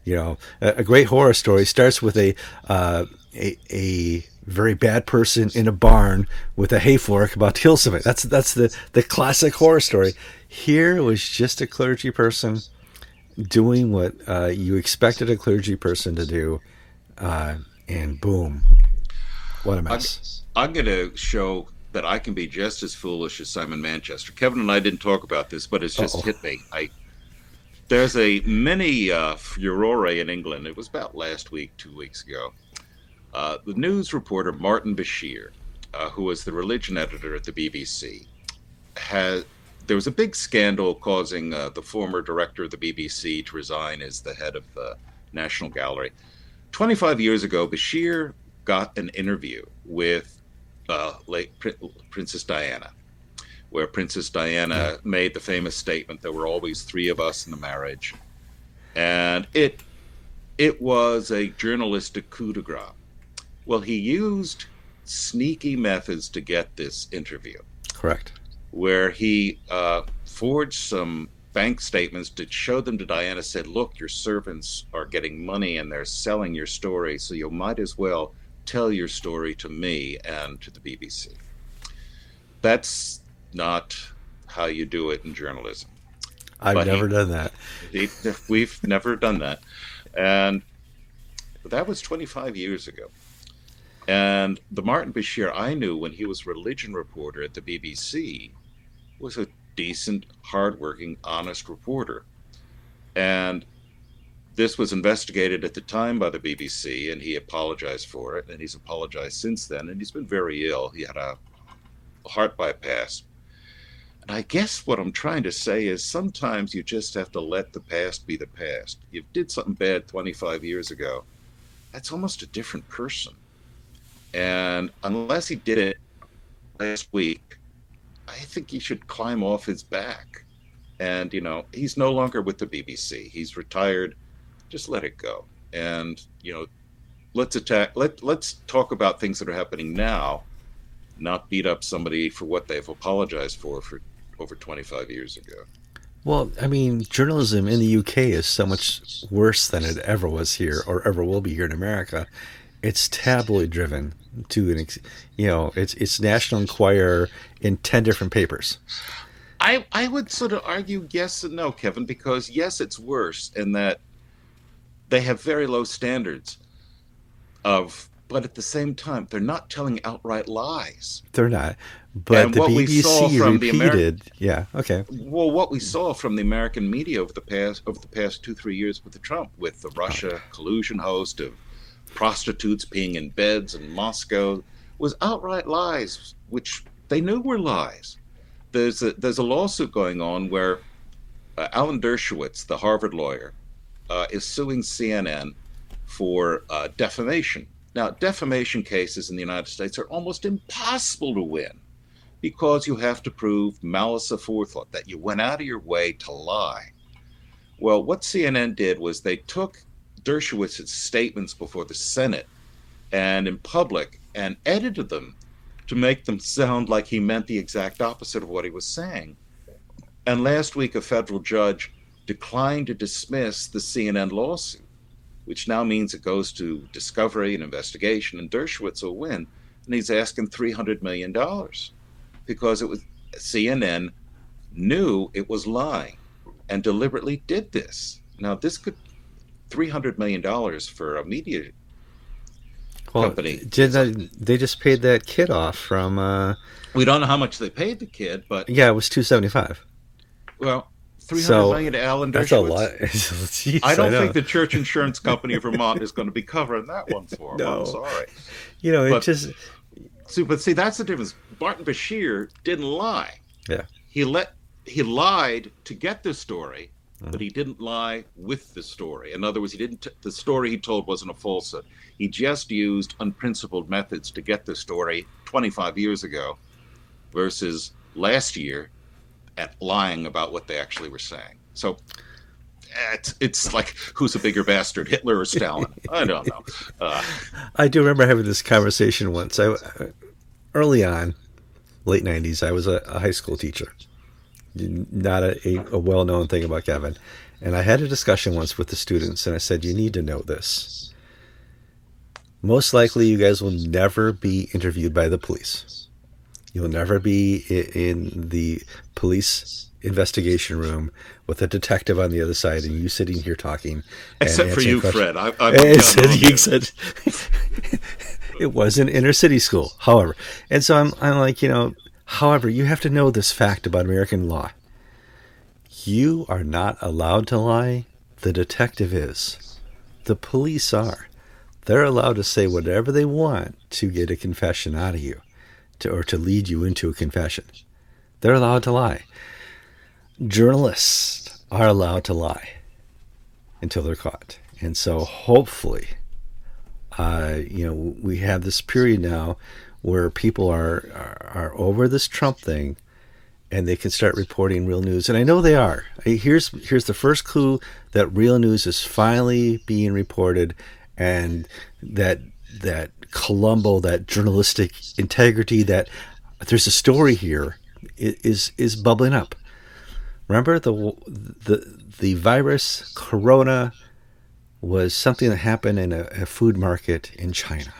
You 0.03 0.15
know, 0.15 0.37
a, 0.61 0.69
a 0.77 0.83
great 0.83 1.07
horror 1.07 1.33
story 1.33 1.65
starts 1.65 2.01
with 2.01 2.17
a, 2.17 2.35
uh, 2.67 3.05
a 3.35 3.57
a 3.71 4.25
very 4.45 4.73
bad 4.73 5.05
person 5.05 5.49
in 5.55 5.67
a 5.67 5.71
barn 5.71 6.27
with 6.55 6.73
a 6.73 6.79
hay 6.79 6.97
fork 6.97 7.35
about 7.35 7.55
to 7.55 7.61
kill 7.61 7.77
somebody. 7.77 8.03
That's 8.03 8.23
that's 8.23 8.53
the 8.53 8.75
the 8.91 9.03
classic 9.03 9.55
horror 9.55 9.79
story. 9.79 10.13
Here 10.47 11.01
was 11.01 11.27
just 11.27 11.61
a 11.61 11.67
clergy 11.67 12.11
person 12.11 12.59
doing 13.41 13.91
what 13.91 14.13
uh, 14.27 14.47
you 14.47 14.75
expected 14.75 15.29
a 15.29 15.37
clergy 15.37 15.75
person 15.75 16.15
to 16.17 16.25
do, 16.25 16.61
uh, 17.17 17.55
and 17.87 18.19
boom, 18.19 18.63
what 19.63 19.77
a 19.77 19.81
mess. 19.81 20.43
I'm, 20.55 20.65
I'm 20.65 20.73
going 20.73 20.85
to 20.85 21.15
show 21.15 21.67
that 21.93 22.05
I 22.05 22.19
can 22.19 22.33
be 22.33 22.47
just 22.47 22.83
as 22.83 22.95
foolish 22.95 23.39
as 23.39 23.49
Simon 23.49 23.81
Manchester. 23.81 24.31
Kevin 24.31 24.59
and 24.59 24.71
I 24.71 24.79
didn't 24.79 24.99
talk 24.99 25.23
about 25.23 25.49
this, 25.49 25.67
but 25.67 25.83
it's 25.83 25.95
just 25.95 26.15
Uh-oh. 26.15 26.21
hit 26.21 26.43
me. 26.43 26.59
I 26.71 26.89
there's 27.89 28.15
a 28.17 28.39
mini 28.41 29.11
uh, 29.11 29.35
furore 29.35 30.07
in 30.07 30.29
England. 30.29 30.65
It 30.65 30.75
was 30.75 30.87
about 30.87 31.15
last 31.15 31.51
week, 31.51 31.75
two 31.77 31.95
weeks 31.95 32.23
ago. 32.23 32.53
Uh, 33.33 33.57
the 33.65 33.73
news 33.73 34.13
reporter 34.13 34.51
Martin 34.51 34.95
Bashir, 34.95 35.49
uh, 35.93 36.09
who 36.09 36.23
was 36.23 36.43
the 36.43 36.51
religion 36.51 36.97
editor 36.97 37.35
at 37.35 37.43
the 37.43 37.51
BBC, 37.51 38.25
had 38.97 39.45
there 39.85 39.95
was 39.95 40.07
a 40.07 40.11
big 40.11 40.35
scandal 40.35 40.95
causing 40.95 41.53
uh, 41.53 41.69
the 41.69 41.81
former 41.81 42.21
director 42.21 42.63
of 42.63 42.71
the 42.71 42.77
BBC 42.77 43.45
to 43.45 43.55
resign 43.55 44.01
as 44.01 44.21
the 44.21 44.33
head 44.33 44.55
of 44.55 44.63
the 44.75 44.95
National 45.33 45.69
Gallery. 45.69 46.11
25 46.71 47.19
years 47.19 47.43
ago, 47.43 47.67
Bashir 47.67 48.33
got 48.65 48.97
an 48.97 49.09
interview 49.09 49.63
with 49.85 50.39
uh, 50.89 51.13
late 51.27 51.51
Princess 52.09 52.43
Diana, 52.43 52.91
where 53.69 53.87
Princess 53.87 54.29
Diana 54.29 54.97
made 55.03 55.33
the 55.33 55.39
famous 55.39 55.75
statement, 55.75 56.21
"There 56.21 56.31
were 56.31 56.47
always 56.47 56.83
three 56.83 57.09
of 57.09 57.19
us 57.19 57.45
in 57.45 57.51
the 57.51 57.57
marriage," 57.57 58.13
and 58.95 59.47
it 59.53 59.81
it 60.57 60.81
was 60.81 61.31
a 61.31 61.47
journalistic 61.47 62.29
coup 62.29 62.53
de 62.53 62.61
grace. 62.61 62.81
Well, 63.65 63.81
he 63.81 63.97
used 63.97 64.65
sneaky 65.05 65.75
methods 65.75 66.29
to 66.29 66.41
get 66.41 66.75
this 66.75 67.07
interview. 67.11 67.59
Correct 67.93 68.33
where 68.73 69.11
he 69.11 69.59
uh, 69.69 70.01
forged 70.25 70.79
some 70.79 71.29
bank 71.53 71.79
statements 71.79 72.31
to 72.31 72.51
show 72.51 72.81
them 72.81 72.97
to 72.97 73.05
Diana. 73.05 73.43
Said, 73.43 73.67
"Look, 73.67 73.99
your 73.99 74.09
servants 74.09 74.85
are 74.93 75.05
getting 75.05 75.45
money 75.45 75.77
and 75.77 75.91
they're 75.91 76.05
selling 76.05 76.55
your 76.55 76.65
story, 76.65 77.19
so 77.19 77.35
you 77.35 77.49
might 77.49 77.79
as 77.79 77.97
well 77.97 78.33
tell 78.65 78.91
your 78.91 79.07
story 79.07 79.55
to 79.55 79.69
me 79.69 80.17
and 80.25 80.61
to 80.61 80.71
the 80.71 80.79
BBC." 80.79 81.33
That's 82.61 83.21
not 83.53 83.97
how 84.47 84.65
you 84.65 84.85
do 84.85 85.11
it 85.11 85.25
in 85.25 85.33
journalism. 85.33 85.89
I've 86.59 86.75
but 86.75 86.87
never 86.87 87.07
he, 87.07 87.13
done 87.13 87.29
that. 87.31 87.53
He, 87.91 88.09
we've 88.47 88.79
never 88.83 89.15
done 89.15 89.39
that, 89.39 89.61
and 90.15 90.61
that 91.65 91.87
was 91.87 92.01
25 92.01 92.55
years 92.55 92.87
ago. 92.87 93.09
And 94.07 94.59
the 94.71 94.81
Martin 94.81 95.13
Bashir 95.13 95.51
I 95.55 95.73
knew 95.73 95.95
when 95.95 96.11
he 96.11 96.25
was 96.25 96.45
religion 96.45 96.93
reporter 96.93 97.43
at 97.43 97.53
the 97.53 97.61
BBC 97.61 98.51
was 99.19 99.37
a 99.37 99.47
decent, 99.75 100.25
hardworking, 100.41 101.17
honest 101.23 101.69
reporter. 101.69 102.25
And 103.15 103.65
this 104.55 104.77
was 104.77 104.93
investigated 104.93 105.63
at 105.63 105.73
the 105.73 105.81
time 105.81 106.19
by 106.19 106.29
the 106.29 106.39
BBC, 106.39 107.11
and 107.11 107.21
he 107.21 107.35
apologized 107.35 108.07
for 108.07 108.37
it, 108.37 108.49
and 108.49 108.59
he's 108.59 108.75
apologized 108.75 109.37
since 109.37 109.67
then, 109.67 109.89
and 109.89 109.99
he's 109.99 110.11
been 110.11 110.27
very 110.27 110.69
ill. 110.69 110.89
He 110.89 111.01
had 111.01 111.17
a 111.17 111.37
heart 112.27 112.55
bypass. 112.55 113.23
And 114.21 114.31
I 114.31 114.43
guess 114.43 114.87
what 114.87 114.99
I'm 114.99 115.11
trying 115.11 115.43
to 115.43 115.51
say 115.51 115.87
is 115.87 116.03
sometimes 116.03 116.73
you 116.73 116.83
just 116.83 117.13
have 117.15 117.31
to 117.31 117.41
let 117.41 117.73
the 117.73 117.81
past 117.81 118.25
be 118.25 118.37
the 118.37 118.47
past. 118.47 118.99
You 119.11 119.23
did 119.33 119.51
something 119.51 119.73
bad 119.73 120.07
25 120.07 120.63
years 120.63 120.91
ago, 120.91 121.23
that's 121.91 122.11
almost 122.11 122.41
a 122.41 122.47
different 122.47 122.87
person. 122.89 123.33
And 124.33 124.91
unless 125.03 125.47
he 125.47 125.55
did 125.55 125.77
it 125.77 125.97
last 126.79 127.07
week, 127.11 127.57
I 128.27 128.33
think 128.35 128.69
he 128.69 128.79
should 128.79 129.05
climb 129.07 129.43
off 129.43 129.65
his 129.65 129.83
back. 129.83 130.43
And, 130.99 131.33
you 131.33 131.41
know, 131.41 131.65
he's 131.73 131.97
no 131.97 132.11
longer 132.11 132.41
with 132.41 132.57
the 132.57 132.65
BBC. 132.65 133.29
He's 133.29 133.57
retired. 133.57 134.15
Just 134.73 134.89
let 134.89 135.03
it 135.03 135.17
go. 135.17 135.45
And, 135.71 136.19
you 136.41 136.51
know, 136.51 136.65
let's 137.35 137.55
attack 137.55 137.91
let 137.93 138.23
let's 138.23 138.53
talk 138.65 138.91
about 138.91 139.19
things 139.19 139.37
that 139.37 139.47
are 139.47 139.53
happening 139.53 139.93
now, 139.93 140.41
not 141.19 141.47
beat 141.47 141.67
up 141.67 141.83
somebody 141.83 142.27
for 142.27 142.45
what 142.45 142.67
they've 142.67 142.89
apologized 142.89 143.59
for 143.59 143.81
for 143.81 144.01
over 144.39 144.55
25 144.55 145.11
years 145.11 145.37
ago. 145.37 145.57
Well, 146.25 146.51
I 146.59 146.65
mean, 146.65 147.03
journalism 147.03 147.67
in 147.67 147.79
the 147.79 147.97
UK 147.97 148.17
is 148.17 148.47
so 148.47 148.65
much 148.65 149.23
worse 149.29 149.67
than 149.67 149.83
it 149.83 149.99
ever 149.99 150.27
was 150.27 150.55
here 150.55 150.81
or 150.87 151.07
ever 151.07 151.23
will 151.23 151.41
be 151.41 151.53
here 151.53 151.65
in 151.65 151.71
America. 151.71 152.25
It's 152.81 153.07
tabloid 153.09 153.69
driven 153.69 154.15
to 154.49 154.71
an, 154.71 154.79
ex- 154.79 154.97
you 155.37 155.45
know, 155.45 155.71
it's 155.75 155.93
it's 155.93 156.19
National 156.19 156.61
Enquirer 156.61 157.29
in 157.61 157.77
ten 157.77 158.01
different 158.01 158.33
papers. 158.33 158.79
I 159.59 159.85
I 159.91 160.07
would 160.07 160.31
sort 160.31 160.51
of 160.51 160.63
argue 160.65 161.07
yes 161.11 161.43
and 161.43 161.55
no, 161.55 161.71
Kevin, 161.71 162.05
because 162.05 162.49
yes, 162.49 162.81
it's 162.81 162.97
worse 162.97 163.51
in 163.55 163.73
that 163.73 163.99
they 165.09 165.21
have 165.21 165.41
very 165.41 165.67
low 165.67 165.83
standards 165.83 166.57
of, 167.63 168.09
but 168.27 168.43
at 168.43 168.55
the 168.55 168.61
same 168.61 168.95
time, 168.95 169.27
they're 169.29 169.39
not 169.39 169.69
telling 169.69 170.03
outright 170.03 170.47
lies. 170.47 171.23
They're 171.33 171.49
not. 171.49 171.75
But 172.15 172.45
and 172.45 172.53
the 172.53 172.59
BBC 172.61 173.51
repeated, 173.53 174.19
Ameri- 174.19 174.31
yeah, 174.37 174.65
okay. 174.75 175.03
Well, 175.09 175.49
what 175.49 175.71
we 175.71 175.79
saw 175.79 176.13
from 176.13 176.35
the 176.35 176.43
American 176.43 176.89
media 176.89 177.21
over 177.21 177.33
the 177.33 177.41
past 177.41 177.81
over 177.87 177.99
the 177.99 178.07
past 178.07 178.43
two 178.43 178.53
three 178.53 178.75
years 178.75 179.03
with 179.03 179.13
the 179.13 179.19
Trump, 179.19 179.49
with 179.57 179.81
the 179.81 179.89
Russia 179.89 180.41
collusion 180.51 180.99
host 180.99 181.39
of 181.39 181.53
prostitutes 182.13 182.85
being 182.85 183.15
in 183.15 183.29
beds 183.29 183.73
in 183.73 183.91
Moscow 183.91 184.63
was 184.99 185.15
outright 185.21 185.67
lies, 185.67 186.35
which 186.49 186.83
they 187.09 187.19
knew 187.19 187.41
were 187.41 187.59
lies. 187.59 188.17
There's 188.71 189.01
a, 189.01 189.13
there's 189.13 189.39
a 189.39 189.43
lawsuit 189.43 189.91
going 189.91 190.21
on 190.21 190.49
where 190.49 190.79
uh, 191.57 191.67
Alan 191.73 191.99
Dershowitz, 191.99 192.65
the 192.65 192.77
Harvard 192.77 193.13
lawyer, 193.13 193.53
uh, 194.09 194.27
is 194.31 194.45
suing 194.45 194.81
CNN 194.81 195.53
for 196.05 196.63
uh, 196.69 196.89
defamation. 196.97 197.67
Now, 197.95 198.09
defamation 198.11 198.83
cases 198.83 199.29
in 199.29 199.35
the 199.35 199.41
United 199.41 199.69
States 199.69 199.97
are 199.99 200.05
almost 200.05 200.45
impossible 200.45 201.35
to 201.35 201.43
win 201.43 201.79
because 202.41 202.87
you 202.87 202.95
have 202.95 203.23
to 203.23 203.31
prove 203.31 203.81
malice 203.83 204.31
aforethought, 204.31 204.91
that 204.91 205.07
you 205.07 205.17
went 205.17 205.39
out 205.39 205.61
of 205.61 205.65
your 205.65 205.79
way 205.79 206.11
to 206.11 206.31
lie. 206.31 206.91
Well, 207.79 208.03
what 208.03 208.21
CNN 208.21 208.75
did 208.75 208.99
was 208.99 209.21
they 209.21 209.37
took 209.37 209.81
Dershowitz's 210.23 210.91
statements 210.91 211.53
before 211.53 211.85
the 211.85 211.93
Senate 211.93 212.47
and 213.11 213.47
in 213.47 213.57
public 213.59 214.19
and 214.35 214.57
edited 214.65 215.09
them 215.09 215.35
to 215.87 215.95
make 215.95 216.25
them 216.25 216.39
sound 216.39 216.89
like 216.89 217.07
he 217.07 217.19
meant 217.19 217.47
the 217.47 217.57
exact 217.57 218.01
opposite 218.01 218.43
of 218.43 218.49
what 218.49 218.65
he 218.65 218.71
was 218.71 218.85
saying. 218.85 219.37
And 220.25 220.43
last 220.43 220.75
week, 220.75 220.95
a 220.95 221.01
federal 221.01 221.39
judge 221.39 221.93
declined 222.25 222.87
to 222.87 222.93
dismiss 222.93 223.67
the 223.67 223.79
CNN 223.79 224.31
lawsuit, 224.31 224.81
which 225.45 225.67
now 225.67 225.83
means 225.83 226.13
it 226.13 226.21
goes 226.21 226.51
to 226.53 226.87
discovery 226.91 227.53
and 227.53 227.63
investigation, 227.63 228.39
and 228.39 228.49
Dershowitz 228.49 229.03
will 229.03 229.17
win. 229.17 229.47
And 229.85 229.93
he's 229.93 230.09
asking 230.09 230.47
$300 230.47 231.01
million 231.01 231.33
because 232.45 232.81
it 232.81 232.87
was 232.87 233.03
CNN 233.33 234.09
knew 234.73 235.29
it 235.33 235.49
was 235.49 235.67
lying 235.67 236.17
and 236.69 236.81
deliberately 236.83 237.43
did 237.47 237.71
this. 237.71 238.21
Now, 238.39 238.55
this 238.55 238.77
could 238.77 238.95
three 239.69 239.89
hundred 239.89 240.19
million 240.19 240.39
dollars 240.41 240.87
for 240.87 241.17
a 241.17 241.25
media 241.25 241.71
well, 243.13 243.23
company. 243.23 243.57
Did 243.57 243.91
they, 243.91 244.11
they 244.37 244.57
just 244.57 244.79
paid 244.79 245.01
that 245.01 245.25
kid 245.25 245.49
off 245.49 245.77
from? 245.77 246.19
Uh, 246.19 246.55
we 246.93 247.05
don't 247.05 247.21
know 247.21 247.27
how 247.27 247.37
much 247.37 247.57
they 247.57 247.69
paid 247.69 247.99
the 247.99 248.05
kid, 248.05 248.43
but 248.47 248.69
yeah, 248.69 248.87
it 248.87 248.93
was 248.93 249.09
two 249.09 249.23
seventy 249.23 249.49
five. 249.49 249.83
Well, 250.59 250.87
three 251.23 251.41
hundred 251.41 251.61
so, 251.61 251.69
million 251.71 251.93
to 251.93 252.03
Alan 252.03 252.31
Dershowitz. 252.31 252.39
That's 252.39 252.51
a 252.51 252.59
lot. 252.59 252.91
Jeez, 253.49 253.79
I 253.83 253.95
don't 253.95 254.13
I 254.13 254.19
think 254.19 254.33
the 254.33 254.41
Church 254.41 254.75
Insurance 254.75 255.19
Company 255.19 255.55
of 255.55 255.63
Vermont 255.63 256.01
is 256.01 256.11
going 256.11 256.27
to 256.27 256.31
be 256.31 256.43
covering 256.43 256.85
that 256.87 257.09
one 257.09 257.27
for 257.27 257.53
him. 257.53 257.57
No. 257.63 257.81
I'm 257.81 257.85
sorry. 257.85 258.27
You 258.81 258.91
know, 258.91 259.05
it 259.05 259.09
but 259.11 259.23
just 259.23 259.51
See, 260.33 260.41
but 260.41 260.61
see, 260.61 260.73
that's 260.73 260.97
the 260.97 261.03
difference. 261.03 261.35
Barton 261.59 261.85
Bashir 261.85 262.49
didn't 262.63 262.85
lie. 262.85 263.39
Yeah. 263.69 263.83
He 264.09 264.25
let 264.25 264.53
he 264.85 265.03
lied 265.03 265.71
to 265.85 265.93
get 265.93 266.23
this 266.23 266.39
story, 266.39 266.89
but 267.19 267.33
mm-hmm. 267.33 267.39
he 267.39 267.49
didn't 267.49 267.79
lie 267.79 268.25
with 268.35 268.73
the 268.73 268.81
story. 268.81 269.33
In 269.33 269.43
other 269.43 269.61
words, 269.61 269.73
he 269.73 269.77
didn't. 269.77 270.01
T- 270.01 270.09
the 270.21 270.31
story 270.31 270.71
he 270.71 270.77
told 270.77 271.05
wasn't 271.05 271.31
a 271.31 271.35
falsehood. 271.35 271.85
He 272.17 272.27
just 272.27 272.71
used 272.71 273.13
unprincipled 273.19 273.91
methods 273.91 274.31
to 274.31 274.41
get 274.41 274.65
the 274.65 274.75
story 274.75 275.27
25 275.45 275.99
years 275.99 276.23
ago, 276.23 276.57
versus 277.31 277.91
last 278.15 278.55
year 278.55 278.89
at 279.57 279.75
lying 279.81 280.25
about 280.25 280.51
what 280.51 280.67
they 280.67 280.79
actually 280.79 281.09
were 281.09 281.19
saying. 281.19 281.59
So 281.73 281.97
it's, 283.13 283.35
it's 283.39 283.73
like 283.73 283.95
who's 284.15 284.35
a 284.35 284.39
bigger 284.39 284.63
bastard, 284.63 285.07
Hitler 285.07 285.39
or 285.39 285.45
Stalin? 285.45 285.93
I 286.09 286.25
don't 286.25 286.47
know. 286.47 286.63
Uh, 286.99 287.23
I 287.75 287.87
do 287.87 287.99
remember 287.99 288.25
having 288.25 288.45
this 288.45 288.61
conversation 288.61 289.31
once. 289.31 289.59
I 289.59 289.75
early 290.73 291.03
on, 291.03 291.35
late 292.05 292.23
'90s, 292.23 292.65
I 292.65 292.71
was 292.71 292.87
a, 292.87 292.97
a 293.07 293.19
high 293.19 293.31
school 293.31 293.57
teacher. 293.57 293.93
Not 294.75 295.43
a, 295.43 295.67
a, 295.67 295.95
a 295.95 295.99
well-known 295.99 296.47
thing 296.47 296.63
about 296.63 296.85
Kevin, 296.85 297.15
and 297.61 297.75
I 297.75 297.83
had 297.83 298.01
a 298.01 298.07
discussion 298.07 298.55
once 298.55 298.77
with 298.77 298.87
the 298.87 298.95
students, 298.95 299.45
and 299.45 299.55
I 299.55 299.59
said, 299.59 299.85
"You 299.85 299.93
need 299.93 300.13
to 300.15 300.21
know 300.21 300.39
this. 300.39 301.13
Most 302.61 302.93
likely, 302.93 303.27
you 303.27 303.37
guys 303.37 303.61
will 303.61 303.71
never 303.71 304.31
be 304.31 304.69
interviewed 304.73 305.13
by 305.13 305.27
the 305.27 305.37
police. 305.37 306.07
You'll 306.73 306.89
never 306.89 307.19
be 307.19 307.57
in 307.69 308.49
the 308.49 308.81
police 309.13 309.91
investigation 310.01 310.79
room 310.79 311.11
with 311.45 311.61
a 311.61 311.67
detective 311.67 312.19
on 312.19 312.31
the 312.31 312.41
other 312.41 312.55
side 312.55 312.83
and 312.83 312.99
you 312.99 313.07
sitting 313.09 313.41
here 313.41 313.55
talking. 313.55 314.01
Except 314.41 314.71
for 314.71 314.81
you, 314.81 314.99
questions. 314.99 315.33
Fred. 315.33 315.37
I, 315.37 315.53
I 315.59 315.97
said, 315.99 316.59
said 316.59 316.91
it 318.59 318.73
was 318.73 318.97
an 318.97 319.07
inner 319.07 319.33
city 319.33 319.59
school, 319.59 319.93
however. 319.99 320.35
And 320.71 320.83
so 320.83 320.97
I'm, 320.97 321.13
I'm 321.21 321.37
like, 321.37 321.61
you 321.61 321.69
know, 321.69 321.93
however, 322.25 322.67
you 322.67 322.85
have 322.85 323.01
to 323.01 323.09
know 323.09 323.29
this 323.29 323.51
fact 323.51 323.85
about 323.85 324.05
American 324.05 324.49
law. 324.49 324.71
You 326.05 326.47
are 326.49 326.63
not 326.63 326.97
allowed 327.01 327.45
to 327.47 327.59
lie. 327.59 328.07
The 328.41 328.51
detective 328.51 329.13
is. 329.13 329.79
The 330.23 330.35
police 330.35 330.91
are. 330.91 331.27
They're 331.85 332.03
allowed 332.03 332.37
to 332.37 332.43
say 332.43 332.65
whatever 332.65 333.11
they 333.11 333.25
want 333.25 333.77
to 333.91 334.09
get 334.09 334.31
a 334.31 334.35
confession 334.35 334.95
out 334.95 335.13
of 335.13 335.21
you 335.21 335.42
to, 336.03 336.11
or 336.11 336.23
to 336.23 336.37
lead 336.37 336.69
you 336.69 336.83
into 336.83 337.09
a 337.09 337.13
confession. 337.13 337.65
They're 338.41 338.53
allowed 338.53 338.83
to 338.83 338.91
lie. 338.91 339.23
Journalists 340.45 341.63
are 341.71 341.87
allowed 341.87 342.23
to 342.25 342.33
lie 342.33 342.69
until 343.81 344.03
they're 344.03 344.15
caught. 344.15 344.59
And 344.79 344.95
so 344.95 345.19
hopefully, 345.19 346.07
uh, 347.17 347.59
you 347.67 347.85
know, 347.85 348.15
we 348.21 348.37
have 348.37 348.63
this 348.63 348.81
period 348.81 349.21
now 349.21 349.57
where 350.01 350.29
people 350.29 350.69
are, 350.69 351.09
are, 351.13 351.51
are 351.53 351.77
over 351.77 352.07
this 352.07 352.27
Trump 352.27 352.57
thing 352.59 352.97
and 353.71 353.87
they 353.87 353.95
can 353.95 354.11
start 354.11 354.35
reporting 354.35 354.85
real 354.85 355.01
news. 355.01 355.29
And 355.29 355.37
I 355.37 355.43
know 355.43 355.59
they 355.59 355.75
are. 355.75 356.05
Here's 356.23 356.69
here's 356.87 357.05
the 357.05 357.13
first 357.13 357.43
clue 357.43 357.79
that 358.11 358.27
real 358.27 358.59
news 358.59 358.85
is 358.85 359.03
finally 359.03 359.77
being 359.87 360.13
reported 360.13 360.75
and 361.17 361.67
that 362.03 362.39
that 362.81 363.09
Columbo, 363.33 363.99
that 363.99 364.27
journalistic 364.27 364.93
integrity, 365.17 365.83
that 365.83 366.09
there's 366.67 366.87
a 366.87 366.91
story 366.91 367.35
here, 367.35 367.77
is 368.17 368.71
is 368.77 368.95
bubbling 368.95 369.33
up. 369.33 369.55
Remember 370.47 370.79
the 370.79 370.93
the 371.25 372.01
the 372.19 372.33
virus 372.35 373.11
corona 373.15 373.93
was 374.81 375.15
something 375.15 375.49
that 375.49 375.57
happened 375.57 375.97
in 375.97 376.11
a, 376.11 376.27
a 376.31 376.45
food 376.45 376.77
market 376.77 377.33
in 377.35 377.53
China. 377.53 377.93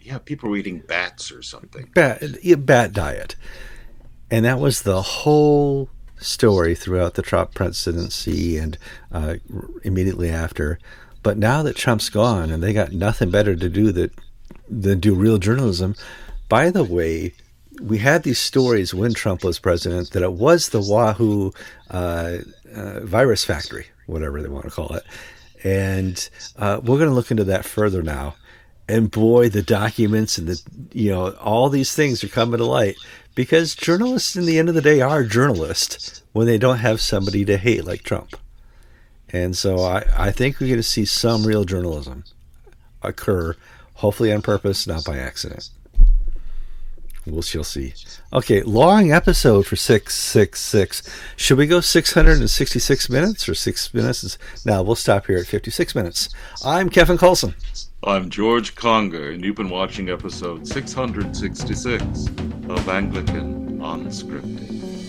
Yeah, 0.00 0.18
people 0.18 0.50
were 0.50 0.56
eating 0.56 0.80
bats 0.80 1.30
or 1.30 1.42
something. 1.42 1.90
Bat, 1.94 2.22
bat 2.66 2.92
diet, 2.92 3.36
and 4.30 4.44
that 4.44 4.58
was 4.58 4.82
the 4.82 5.02
whole 5.02 5.90
story 6.16 6.74
throughout 6.74 7.14
the 7.14 7.22
Trump 7.22 7.54
presidency 7.54 8.56
and 8.56 8.76
uh, 9.12 9.36
immediately 9.82 10.30
after. 10.30 10.78
But 11.22 11.36
now 11.36 11.62
that 11.62 11.76
Trump's 11.76 12.08
gone 12.08 12.50
and 12.50 12.62
they 12.62 12.72
got 12.72 12.92
nothing 12.92 13.30
better 13.30 13.54
to 13.54 13.68
do 13.68 13.92
that 13.92 14.12
than 14.68 15.00
do 15.00 15.14
real 15.14 15.38
journalism. 15.38 15.94
By 16.48 16.70
the 16.70 16.84
way, 16.84 17.34
we 17.80 17.98
had 17.98 18.22
these 18.22 18.38
stories 18.38 18.92
when 18.92 19.14
Trump 19.14 19.42
was 19.42 19.58
president 19.58 20.10
that 20.10 20.22
it 20.22 20.32
was 20.32 20.68
the 20.68 20.80
Wuhan 20.80 21.54
uh, 21.90 22.38
uh, 22.74 23.00
virus 23.00 23.44
factory, 23.44 23.86
whatever 24.06 24.42
they 24.42 24.48
want 24.48 24.64
to 24.64 24.70
call 24.70 24.94
it. 24.94 25.04
And 25.64 26.28
uh, 26.56 26.80
we're 26.82 26.98
going 26.98 27.08
to 27.08 27.14
look 27.14 27.30
into 27.30 27.44
that 27.44 27.64
further 27.64 28.02
now. 28.02 28.34
And 28.88 29.10
boy, 29.10 29.48
the 29.48 29.62
documents 29.62 30.36
and 30.36 30.48
the, 30.48 30.60
you 30.92 31.10
know, 31.10 31.30
all 31.34 31.68
these 31.68 31.94
things 31.94 32.24
are 32.24 32.28
coming 32.28 32.58
to 32.58 32.64
light 32.64 32.96
because 33.34 33.74
journalists, 33.74 34.34
in 34.34 34.46
the 34.46 34.58
end 34.58 34.68
of 34.68 34.74
the 34.74 34.82
day, 34.82 35.00
are 35.00 35.22
journalists 35.22 36.22
when 36.32 36.46
they 36.46 36.58
don't 36.58 36.78
have 36.78 37.00
somebody 37.00 37.44
to 37.44 37.56
hate 37.56 37.84
like 37.84 38.02
Trump. 38.02 38.36
And 39.32 39.56
so 39.56 39.78
I, 39.80 40.04
I 40.16 40.30
think 40.32 40.58
we're 40.58 40.66
going 40.66 40.78
to 40.78 40.82
see 40.82 41.04
some 41.04 41.46
real 41.46 41.64
journalism 41.64 42.24
occur 43.02 43.54
hopefully 44.00 44.32
on 44.32 44.42
purpose, 44.42 44.86
not 44.86 45.04
by 45.04 45.18
accident. 45.18 45.70
We'll 47.26 47.42
shall 47.42 47.64
see. 47.64 47.92
Okay, 48.32 48.62
long 48.62 49.12
episode 49.12 49.66
for 49.66 49.76
six 49.76 50.16
six 50.16 50.58
six. 50.58 51.02
Should 51.36 51.58
we 51.58 51.66
go 51.66 51.80
six 51.82 52.14
hundred 52.14 52.38
and 52.38 52.48
sixty 52.48 52.78
six 52.78 53.10
minutes 53.10 53.46
or 53.48 53.54
six 53.54 53.92
minutes? 53.92 54.38
Now 54.64 54.82
we'll 54.82 54.96
stop 54.96 55.26
here 55.26 55.36
at 55.36 55.46
fifty 55.46 55.70
six 55.70 55.94
minutes. 55.94 56.30
I'm 56.64 56.88
Kevin 56.88 57.18
Kallsen. 57.18 57.54
I'm 58.02 58.30
George 58.30 58.74
Conger, 58.74 59.30
and 59.32 59.44
you've 59.44 59.56
been 59.56 59.68
watching 59.68 60.08
episode 60.08 60.66
six 60.66 60.94
hundred 60.94 61.36
sixty 61.36 61.74
six 61.74 62.26
of 62.68 62.88
Anglican 62.88 63.78
Unscripted. 63.80 64.99